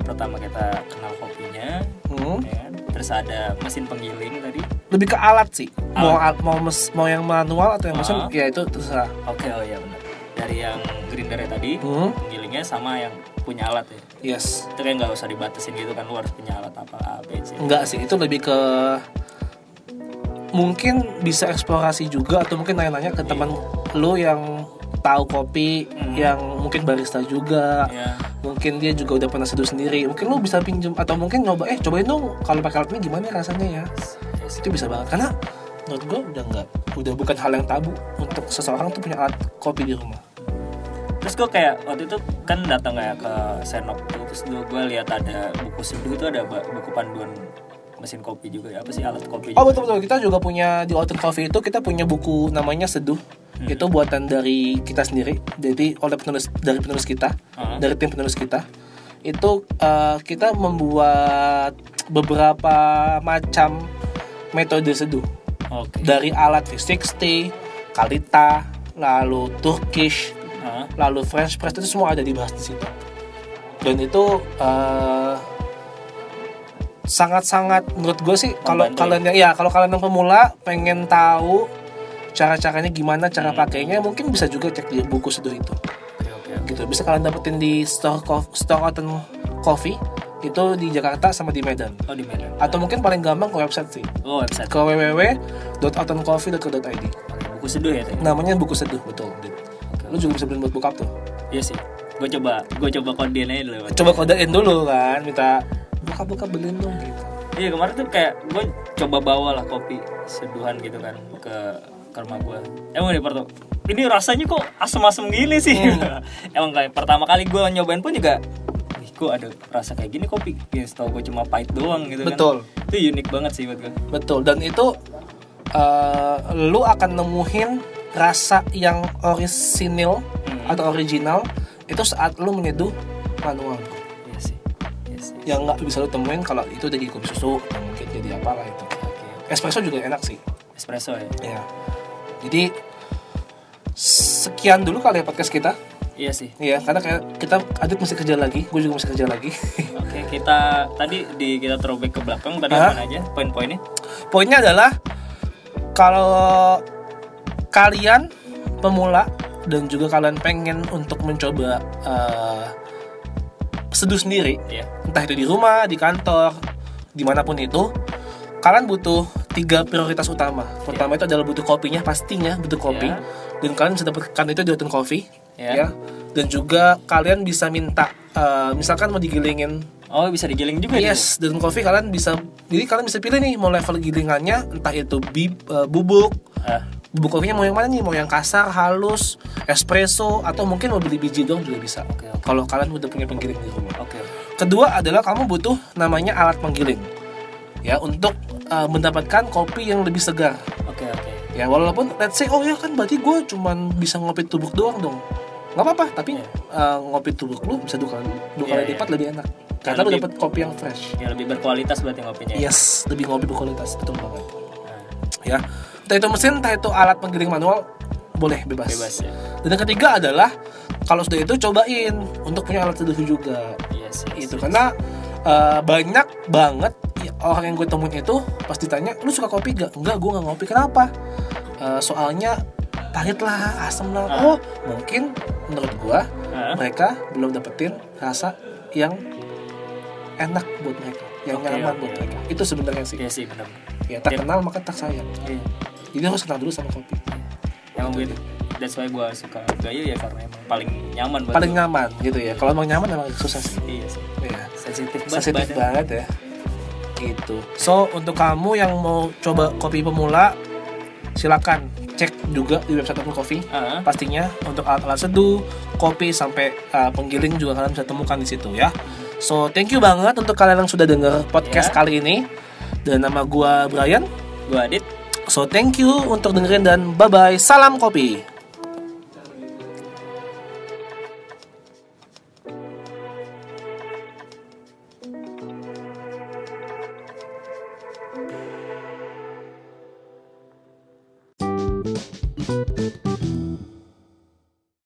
pertama 0.00 0.34
kita 0.36 0.80
kenal 0.88 1.12
kopinya, 1.14 1.70
Hmm? 2.08 2.38
ya 2.42 2.56
kan? 2.58 2.72
Terus 3.02 3.18
ada 3.18 3.58
mesin 3.58 3.82
penggiling 3.82 4.38
tadi. 4.38 4.62
Lebih 4.94 5.10
ke 5.10 5.18
alat 5.18 5.50
sih. 5.50 5.66
Mau 5.90 6.14
al- 6.14 6.38
mau 6.38 6.54
mes- 6.62 6.94
mau 6.94 7.10
yang 7.10 7.26
manual 7.26 7.74
atau 7.74 7.90
yang 7.90 7.98
mesin, 7.98 8.14
Ah. 8.14 8.30
ya 8.30 8.46
itu 8.46 8.62
terserah. 8.62 9.10
Oke 9.26 9.50
oh 9.50 9.58
iya 9.58 9.74
benar. 9.74 9.98
Dari 10.38 10.56
yang 10.62 10.78
grindernya 11.10 11.50
tadi, 11.50 11.82
Hmm? 11.82 12.14
penggilingnya 12.14 12.62
sama 12.62 13.02
yang 13.02 13.10
punya 13.42 13.66
alat 13.66 13.90
ya. 13.90 13.98
Yes. 14.38 14.70
Itu 14.70 14.86
kayak 14.86 15.02
nggak 15.02 15.10
usah 15.12 15.26
dibatasin 15.26 15.74
gitu 15.74 15.90
kan 15.90 16.06
lu 16.06 16.14
harus 16.14 16.30
punya 16.30 16.54
alat 16.54 16.70
apa 16.72 16.94
A 17.02 17.18
B 17.26 17.42
C. 17.42 17.58
Enggak 17.58 17.90
sih, 17.90 17.98
itu 17.98 18.14
lebih 18.14 18.38
ke 18.40 18.58
mungkin 20.54 21.02
bisa 21.20 21.50
eksplorasi 21.50 22.06
juga 22.06 22.46
atau 22.46 22.54
mungkin 22.54 22.78
nanya-nanya 22.78 23.10
ke 23.10 23.26
teman 23.26 23.50
lu 23.92 24.14
yang 24.14 24.62
tahu 25.02 25.26
kopi, 25.26 25.90
Hmm. 25.90 26.14
yang 26.14 26.38
mungkin 26.38 26.86
barista 26.86 27.18
juga, 27.24 27.90
Ya. 27.90 28.14
Mungkin 28.42 28.82
dia 28.82 28.92
juga 28.92 29.22
udah 29.22 29.28
pernah 29.30 29.46
seduh 29.46 29.66
sendiri. 29.66 30.04
Mungkin 30.10 30.26
lu 30.26 30.42
bisa 30.42 30.58
pinjem 30.60 30.92
atau 30.98 31.14
mungkin 31.14 31.46
nyoba, 31.46 31.70
eh 31.70 31.78
cobain 31.78 32.04
dong 32.04 32.36
kalau 32.42 32.60
pakai 32.60 32.82
alat 32.82 32.90
ini 32.94 33.00
gimana 33.06 33.24
ya 33.30 33.34
rasanya 33.38 33.66
ya. 33.66 33.84
Yes. 34.42 34.58
Itu 34.60 34.68
bisa 34.74 34.90
banget 34.90 35.14
karena 35.14 35.28
menurut 35.86 36.04
gue 36.06 36.20
udah 36.34 36.44
nggak, 36.50 36.66
udah 36.98 37.12
bukan 37.14 37.36
hal 37.38 37.50
yang 37.54 37.66
tabu 37.66 37.90
untuk 38.18 38.44
seseorang 38.50 38.90
tuh 38.90 39.00
punya 39.02 39.16
alat 39.18 39.34
kopi 39.62 39.82
di 39.86 39.94
rumah. 39.94 40.18
Terus 41.22 41.38
gue 41.38 41.48
kayak 41.54 41.86
waktu 41.86 42.02
itu 42.10 42.18
kan 42.42 42.58
datang 42.66 42.98
kayak 42.98 43.16
ke 43.22 43.32
Senop 43.62 43.98
tuh, 44.10 44.26
terus 44.26 44.42
gue 44.46 44.82
lihat 44.90 45.06
ada 45.06 45.54
buku 45.54 45.82
seduh 45.86 46.12
itu 46.18 46.26
ada 46.26 46.42
buku 46.46 46.90
panduan 46.90 47.30
mesin 48.02 48.18
kopi 48.18 48.50
juga 48.50 48.74
ya 48.74 48.82
apa 48.82 48.90
sih 48.90 49.06
alat 49.06 49.22
kopi 49.30 49.54
Oh 49.54 49.62
betul 49.62 49.86
betul 49.86 50.02
kita 50.02 50.18
juga 50.18 50.42
punya 50.42 50.82
di 50.82 50.90
Autumn 50.98 51.22
Coffee 51.22 51.46
itu 51.46 51.58
kita 51.62 51.78
punya 51.78 52.02
buku 52.02 52.50
namanya 52.50 52.90
Seduh. 52.90 53.14
Hmm. 53.62 53.70
Itu 53.70 53.86
buatan 53.86 54.26
dari 54.26 54.82
kita 54.82 55.06
sendiri. 55.06 55.38
Jadi 55.54 55.94
oleh 56.02 56.16
penulis 56.18 56.50
dari 56.58 56.82
penulis 56.82 57.06
kita, 57.06 57.30
Ah. 57.54 57.78
dari 57.78 57.94
tim 57.94 58.10
penulis 58.10 58.34
kita. 58.34 58.66
Itu 59.22 59.62
eh, 59.78 60.18
kita 60.18 60.50
membuat 60.58 61.78
beberapa 62.10 62.74
macam 63.22 63.86
metode 64.50 64.90
seduh. 64.90 65.22
Oke. 65.70 66.02
Dari 66.02 66.34
alat 66.34 66.66
V60, 66.66 67.48
Kalita, 67.94 68.66
lalu 68.98 69.48
Turkish, 69.62 70.34
Ah, 70.62 70.86
lalu 70.94 71.22
French 71.22 71.58
press 71.58 71.74
itu 71.74 71.86
semua 71.86 72.14
ada 72.14 72.22
dibahas 72.22 72.50
di 72.54 72.62
situ. 72.74 72.86
Dan 73.82 73.98
itu 73.98 74.24
eh, 74.58 75.34
sangat-sangat 77.02 77.98
menurut 77.98 78.18
gue 78.22 78.36
sih 78.38 78.52
kalau 78.62 78.86
Membantu 78.86 79.00
kalian 79.02 79.22
yang 79.26 79.36
ya 79.36 79.48
kalau 79.58 79.70
kalian 79.74 79.90
yang 79.90 80.02
pemula 80.02 80.54
pengen 80.62 81.10
tahu 81.10 81.66
cara-caranya 82.32 82.88
gimana 82.88 83.26
cara 83.26 83.48
Hmm. 83.48 83.56
pakainya 83.58 83.96
mungkin 83.98 84.28
bisa 84.28 84.44
juga 84.46 84.68
cek 84.68 84.88
di 84.88 85.00
buku 85.02 85.28
seduh 85.28 85.50
itu 85.50 85.70
Oke 85.70 86.28
oke. 86.28 86.50
oke. 86.54 86.66
gitu 86.66 86.80
bisa 86.86 87.00
kalian 87.02 87.22
dapetin 87.22 87.56
di 87.56 87.82
store 87.82 88.18
store 88.50 88.80
Autumn 88.82 89.18
Coffee 89.60 89.94
itu 90.40 90.62
di 90.74 90.86
Jakarta 90.88 91.28
sama 91.30 91.48
di 91.48 91.60
Medan 91.60 91.92
Oh 92.04 92.12
di 92.12 92.22
Medan. 92.22 92.50
atau 92.56 92.76
mungkin 92.76 92.98
paling 92.98 93.20
gampang 93.20 93.46
ke 93.46 93.56
website 93.58 93.88
sih 93.92 94.02
Oh 94.22 94.40
website. 94.40 94.66
ke 94.66 94.74
www.autumncoffee.co.id 94.74 96.82
Oke, 96.82 96.98
buku 97.52 97.66
seduh 97.68 97.90
ya 97.90 98.02
tadi. 98.02 98.16
namanya 98.18 98.52
buku 98.54 98.72
seduh 98.72 98.98
betul 99.02 99.28
Dit. 99.38 99.52
lu 100.08 100.16
juga 100.18 100.32
bisa 100.34 100.44
beli 100.44 100.58
buat 100.60 100.72
bokap 100.72 100.92
tuh 100.94 101.08
Iya 101.48 101.62
sih. 101.62 101.76
Gue 102.16 102.26
coba 102.30 102.62
gue 102.70 102.88
coba 102.92 103.08
kodein 103.14 103.46
aja 103.46 103.62
dulu. 103.62 103.76
coba 103.92 104.10
kodein 104.14 104.48
dulu 104.48 104.74
kan 104.84 105.18
minta 105.20 105.48
bokap 106.02 106.24
bokap 106.26 106.48
beliin 106.48 106.74
dong 106.76 106.94
gitu 106.98 107.22
Iya 107.52 107.68
kemarin 107.70 107.92
tuh 107.94 108.06
kayak 108.08 108.32
gue 108.48 108.62
coba 108.96 109.16
bawa 109.20 109.48
lah 109.54 109.62
kopi 109.62 110.00
seduhan 110.24 110.74
gitu 110.78 110.96
kan 110.96 111.12
ke 111.38 111.54
ke 112.12 112.20
rumah 112.20 112.38
gue. 112.38 112.58
Emang 112.92 113.10
nih 113.10 113.18
Parto, 113.18 113.48
ini 113.86 114.04
rasanya 114.04 114.44
kok 114.44 114.62
asem-asem 114.76 115.26
gini 115.26 115.56
sih. 115.58 115.74
Emang 116.56 116.70
kayak 116.70 116.92
pertama 116.92 117.24
kali 117.24 117.42
gue 117.42 117.62
nyobain 117.72 117.98
pun 117.98 118.12
juga, 118.12 118.36
kok 119.12 119.30
ada 119.30 119.48
rasa 119.70 119.92
kayak 119.92 120.10
gini 120.10 120.26
kopi. 120.26 120.52
Ya, 120.70 120.82
setahu 120.82 121.16
gue 121.16 121.22
cuma 121.24 121.42
pahit 121.42 121.70
doang 121.70 122.06
gitu 122.06 122.22
Betul. 122.22 122.62
kan. 122.62 122.84
Itu 122.86 122.96
unik 123.10 123.26
banget 123.28 123.52
sih 123.52 123.64
buat 123.64 123.78
gue. 123.78 123.92
betul 124.10 124.40
dan 124.42 124.58
itu 124.58 124.92
eh, 125.70 126.36
lu 126.52 126.82
akan 126.82 127.10
nemuin 127.14 127.70
rasa 128.12 128.60
yang 128.70 129.00
orisinil 129.22 130.20
Hmm. 130.42 130.68
atau 130.68 130.90
original 130.90 131.40
itu 131.86 132.02
saat 132.02 132.36
lu 132.36 132.52
menyeduh 132.52 132.92
manual 133.40 133.78
Iya 134.26 134.38
sih. 134.42 134.56
Iya 135.06 135.18
sih. 135.18 135.34
yang 135.44 135.64
nggak 135.64 135.80
bisa 135.80 135.98
lu 135.98 136.08
temuin 136.08 136.42
kalau 136.42 136.60
itu 136.66 136.84
jadi 136.84 137.08
kopi 137.08 137.24
susu 137.26 137.56
atau 137.62 137.80
mungkin 137.80 138.06
jadi 138.12 138.36
apalah 138.36 138.60
itu 138.62 138.84
Oke, 138.84 139.06
oke. 139.40 139.48
espresso 139.48 139.80
juga 139.80 140.02
enak 140.02 140.20
sih 140.20 140.36
Espresso 140.72 141.14
ya. 141.14 141.24
ya 141.42 141.60
jadi 142.42 142.74
sekian 143.94 144.82
dulu 144.82 144.98
kali 144.98 145.20
ya 145.20 145.24
podcast 145.24 145.52
kita 145.52 145.72
Iya 146.12 146.28
sih. 146.36 146.52
Iya, 146.60 146.76
karena 146.84 147.00
kayak 147.00 147.40
kita 147.40 147.56
Adit 147.80 147.96
masih 147.96 148.16
kerja 148.20 148.36
lagi, 148.36 148.68
gue 148.68 148.80
juga 148.84 149.00
masih 149.00 149.16
kerja 149.16 149.24
lagi. 149.24 149.48
Oke, 150.00 150.18
kita 150.28 150.86
tadi 150.92 151.24
di 151.40 151.56
kita 151.56 151.80
throwback 151.80 152.12
ke 152.12 152.20
belakang 152.20 152.60
tadi 152.60 152.76
apa 152.76 153.00
aja 153.00 153.24
poin-poinnya? 153.32 153.80
Poinnya 154.28 154.60
adalah 154.60 154.92
kalau 155.96 156.78
kalian 157.72 158.28
pemula 158.84 159.24
dan 159.64 159.88
juga 159.88 160.12
kalian 160.12 160.36
pengen 160.36 160.84
untuk 160.92 161.24
mencoba 161.24 161.80
uh, 162.04 162.68
seduh 163.88 164.20
sendiri, 164.20 164.60
Iya. 164.68 164.84
entah 165.08 165.24
itu 165.24 165.32
di 165.32 165.48
rumah, 165.48 165.88
di 165.88 165.96
kantor, 165.96 166.52
di 167.16 167.24
mana 167.24 167.40
pun 167.40 167.56
itu, 167.56 167.88
kalian 168.60 168.84
butuh 168.84 169.24
tiga 169.52 169.84
prioritas 169.86 170.26
utama. 170.26 170.64
Pertama 170.82 171.14
itu 171.14 171.24
adalah 171.28 171.44
butuh 171.44 171.64
kopinya, 171.64 172.00
pastinya 172.00 172.58
butuh 172.58 172.80
kopi, 172.80 173.08
Iya. 173.08 173.20
dan 173.62 173.70
kalian 173.76 173.92
bisa 173.94 174.04
dapatkan 174.08 174.44
itu 174.50 174.60
di 174.64 174.70
Oten 174.72 174.90
Coffee, 174.90 175.22
Iya. 175.60 175.72
ya. 175.72 175.86
Dan 176.32 176.48
juga 176.48 176.96
kalian 177.04 177.44
bisa 177.44 177.68
minta, 177.68 178.08
uh, 178.32 178.72
misalkan 178.72 179.12
mau 179.12 179.20
digilingin 179.20 179.84
Oh 180.12 180.28
bisa 180.28 180.44
digiling 180.44 180.76
juga? 180.76 181.00
Yes, 181.00 181.40
dan 181.40 181.56
coffee 181.56 181.80
kalian 181.80 182.12
bisa 182.12 182.36
jadi 182.68 182.84
kalian 182.84 183.08
bisa 183.08 183.16
pilih 183.16 183.40
nih 183.40 183.56
mau 183.56 183.72
level 183.72 183.96
gilingannya 183.96 184.68
entah 184.68 184.92
itu 184.92 185.16
bib, 185.32 185.64
eh, 185.64 185.88
bubuk, 185.88 186.36
Ah, 186.62 186.84
bubuk 187.16 187.40
kopinya 187.40 187.56
mau 187.56 187.64
yang 187.64 187.72
mana 187.72 187.88
nih? 187.88 188.04
Mau 188.04 188.12
yang 188.12 188.28
kasar, 188.28 188.68
halus, 188.70 189.40
espresso 189.64 190.44
atau 190.44 190.68
mungkin 190.68 190.92
mau 190.92 191.00
beli 191.00 191.16
biji 191.16 191.48
doang 191.48 191.64
juga 191.64 191.80
bisa. 191.80 192.00
Oke. 192.04 192.28
Kalau 192.44 192.68
kalian 192.68 192.92
udah 192.92 193.08
punya 193.08 193.24
penggiling 193.24 193.56
di 193.56 193.70
rumah. 193.72 194.04
Oke. 194.04 194.20
Kedua 194.60 195.00
adalah 195.00 195.24
kamu 195.24 195.48
butuh 195.48 195.74
namanya 195.96 196.36
alat 196.36 196.60
penggiling. 196.60 197.00
Ya, 197.82 197.98
untuk 197.98 198.34
eh, 198.64 198.88
mendapatkan 198.88 199.46
kopi 199.48 199.86
yang 199.86 200.02
lebih 200.02 200.18
segar. 200.18 200.54
Oke 200.84 201.02
oke. 201.04 201.30
Ya, 201.52 201.66
walaupun 201.66 202.14
let's 202.16 202.34
say 202.34 202.46
oh 202.46 202.62
ya 202.62 202.72
kan 202.74 202.94
berarti 202.94 203.18
gue 203.18 203.36
cuman 203.46 203.92
bisa 203.92 204.16
ngopi 204.16 204.42
tubuk 204.42 204.72
doang 204.72 204.98
dong. 204.98 205.18
nggak 205.72 205.82
apa-apa, 205.82 206.04
tapi 206.14 206.36
Iya. 206.36 206.44
eh, 206.70 206.98
ngopi 207.02 207.32
tubuk 207.32 207.64
lu 207.64 207.80
bisa 207.80 207.96
dua 207.96 208.14
kali 208.14 208.28
dua 208.54 208.66
Iya, 208.66 208.70
kali 208.70 208.82
iya. 208.82 208.90
lipat 208.92 209.08
lebih 209.08 209.26
enak. 209.32 209.46
Karena 209.80 210.00
lu 210.00 210.10
dapat 210.12 210.32
kopi 210.36 210.58
yang 210.60 210.72
fresh. 210.72 211.16
Ya 211.16 211.26
lebih 211.26 211.48
berkualitas 211.48 211.98
berarti 211.98 212.20
ngopinya. 212.20 212.54
ya? 212.54 212.68
Yes, 212.68 213.02
lebih 213.08 213.24
ngopi 213.26 213.48
berkualitas 213.48 213.96
betul 213.96 214.14
banget. 214.14 214.44
Nah, 214.46 215.00
Ya, 215.42 215.58
entah 215.98 216.16
itu 216.16 216.28
mesin, 216.28 216.52
entah 216.60 216.70
itu 216.70 216.86
alat 216.86 217.18
penggiling 217.18 217.48
manual, 217.48 217.82
boleh 218.36 218.62
bebas. 218.62 218.94
bebas 218.94 219.14
ya. 219.18 219.32
Dan 219.64 219.74
yang 219.74 219.82
ketiga 219.82 220.08
adalah 220.16 220.50
kalau 221.02 221.24
sudah 221.24 221.40
itu 221.40 221.58
cobain 221.58 222.14
untuk 222.44 222.62
punya 222.62 222.84
alat 222.84 222.94
seduh 222.94 223.16
juga. 223.16 223.74
Iya 223.90 224.06
sih. 224.12 224.28
Itu 224.38 224.54
karena 224.56 224.92
eh, 225.42 225.80
banyak 225.82 226.46
banget 226.46 226.92
orang 227.42 227.64
yang 227.66 227.76
gue 227.76 227.86
temuin 227.86 228.14
itu 228.14 228.36
pas 228.62 228.74
ditanya, 228.74 229.12
lu 229.20 229.30
suka 229.30 229.46
kopi 229.46 229.74
gak? 229.74 229.92
Enggak, 229.94 230.16
gue 230.16 230.30
gak 230.30 230.44
ngopi. 230.44 230.64
Kenapa? 230.64 231.10
Eh, 231.76 232.00
soalnya 232.00 232.56
pahit 233.10 233.38
lah, 233.38 233.84
asam 233.84 234.10
lah. 234.10 234.24
Ah. 234.24 234.40
Oh, 234.44 234.56
mungkin 234.86 235.34
menurut 235.66 235.92
gue 235.92 236.18
Ah. 236.52 236.74
mereka 236.74 237.12
belum 237.32 237.50
dapetin 237.50 237.92
rasa 238.16 238.54
yang 238.92 239.12
enak 240.36 240.64
buat 240.80 240.96
mereka, 240.96 241.24
yang 241.44 241.56
Oke, 241.60 241.68
nyaman 241.68 241.92
oke, 241.92 242.00
buat 242.00 242.12
mereka. 242.14 242.36
Itu 242.48 242.62
sebenarnya 242.64 243.04
sih. 243.04 243.16
Iya 243.16 243.30
sih 243.30 243.44
benar. 243.44 243.68
Ya, 244.06 244.18
tak 244.18 244.36
kenal 244.36 244.58
maka 244.60 244.80
tak 244.80 244.96
sayang. 244.96 245.24
Iya. 245.44 245.60
Jadi 246.12 246.24
harus 246.24 246.42
kenal 246.42 246.58
dulu 246.60 246.68
sama 246.68 246.90
kopi. 246.90 247.14
Emang 247.94 248.12
gitu. 248.14 248.34
That's 248.76 248.98
why 248.98 249.06
gue 249.06 249.26
suka 249.32 249.62
gayo 249.78 250.02
ya 250.02 250.16
karena 250.18 250.42
emang 250.42 250.62
paling 250.66 250.88
nyaman 251.14 251.40
buat 251.46 251.54
Paling 251.54 251.70
gua. 251.70 251.78
nyaman 251.86 252.08
gitu 252.20 252.38
ya. 252.38 252.52
Kalau 252.56 252.70
emang 252.72 252.86
nyaman 252.88 253.08
emang 253.10 253.28
susah 253.32 253.62
sih. 253.62 253.78
Iya 253.86 254.06
sih. 254.08 254.22
Iya. 254.42 254.62
Sensitif 254.74 255.20
banget. 255.22 255.36
Sensitif 255.38 255.68
banget 255.72 256.06
ya. 256.10 256.24
Gitu. 257.22 257.62
So 257.78 258.10
untuk 258.10 258.34
kamu 258.34 258.74
yang 258.74 258.90
mau 258.98 259.30
coba 259.38 259.70
kopi 259.78 260.02
pemula, 260.02 260.58
silakan 261.32 261.86
cek 262.12 262.52
juga 262.52 262.82
di 262.84 262.98
website 262.98 263.22
Open 263.22 263.32
Coffee. 263.32 263.62
Ah, 263.70 264.02
Pastinya 264.02 264.50
untuk 264.66 264.82
alat-alat 264.82 265.16
seduh, 265.18 265.62
kopi 265.96 266.28
sampai 266.28 266.74
uh, 266.90 267.08
penggiling 267.08 267.56
juga 267.56 267.78
kalian 267.78 267.94
bisa 267.94 268.04
temukan 268.04 268.36
di 268.36 268.44
situ 268.44 268.68
ya. 268.74 268.92
So 269.38 269.66
thank 269.66 269.90
you 269.90 269.98
banget 269.98 270.36
untuk 270.36 270.54
kalian 270.54 270.84
yang 270.84 270.90
sudah 270.90 271.06
dengar 271.08 271.42
podcast 271.48 271.90
Ya. 271.90 271.94
kali 271.94 272.20
ini. 272.20 272.44
Dan 273.02 273.24
nama 273.24 273.42
gua 273.42 273.90
Brian. 273.90 274.22
gue 274.70 274.78
Adit. 274.78 275.02
So 275.50 275.66
thank 275.66 275.98
you 275.98 276.22
untuk 276.30 276.54
dengerin 276.54 276.86
dan 276.86 277.00
bye 277.18 277.26
bye. 277.26 277.58
Salam 277.58 277.98
kopi. 277.98 278.51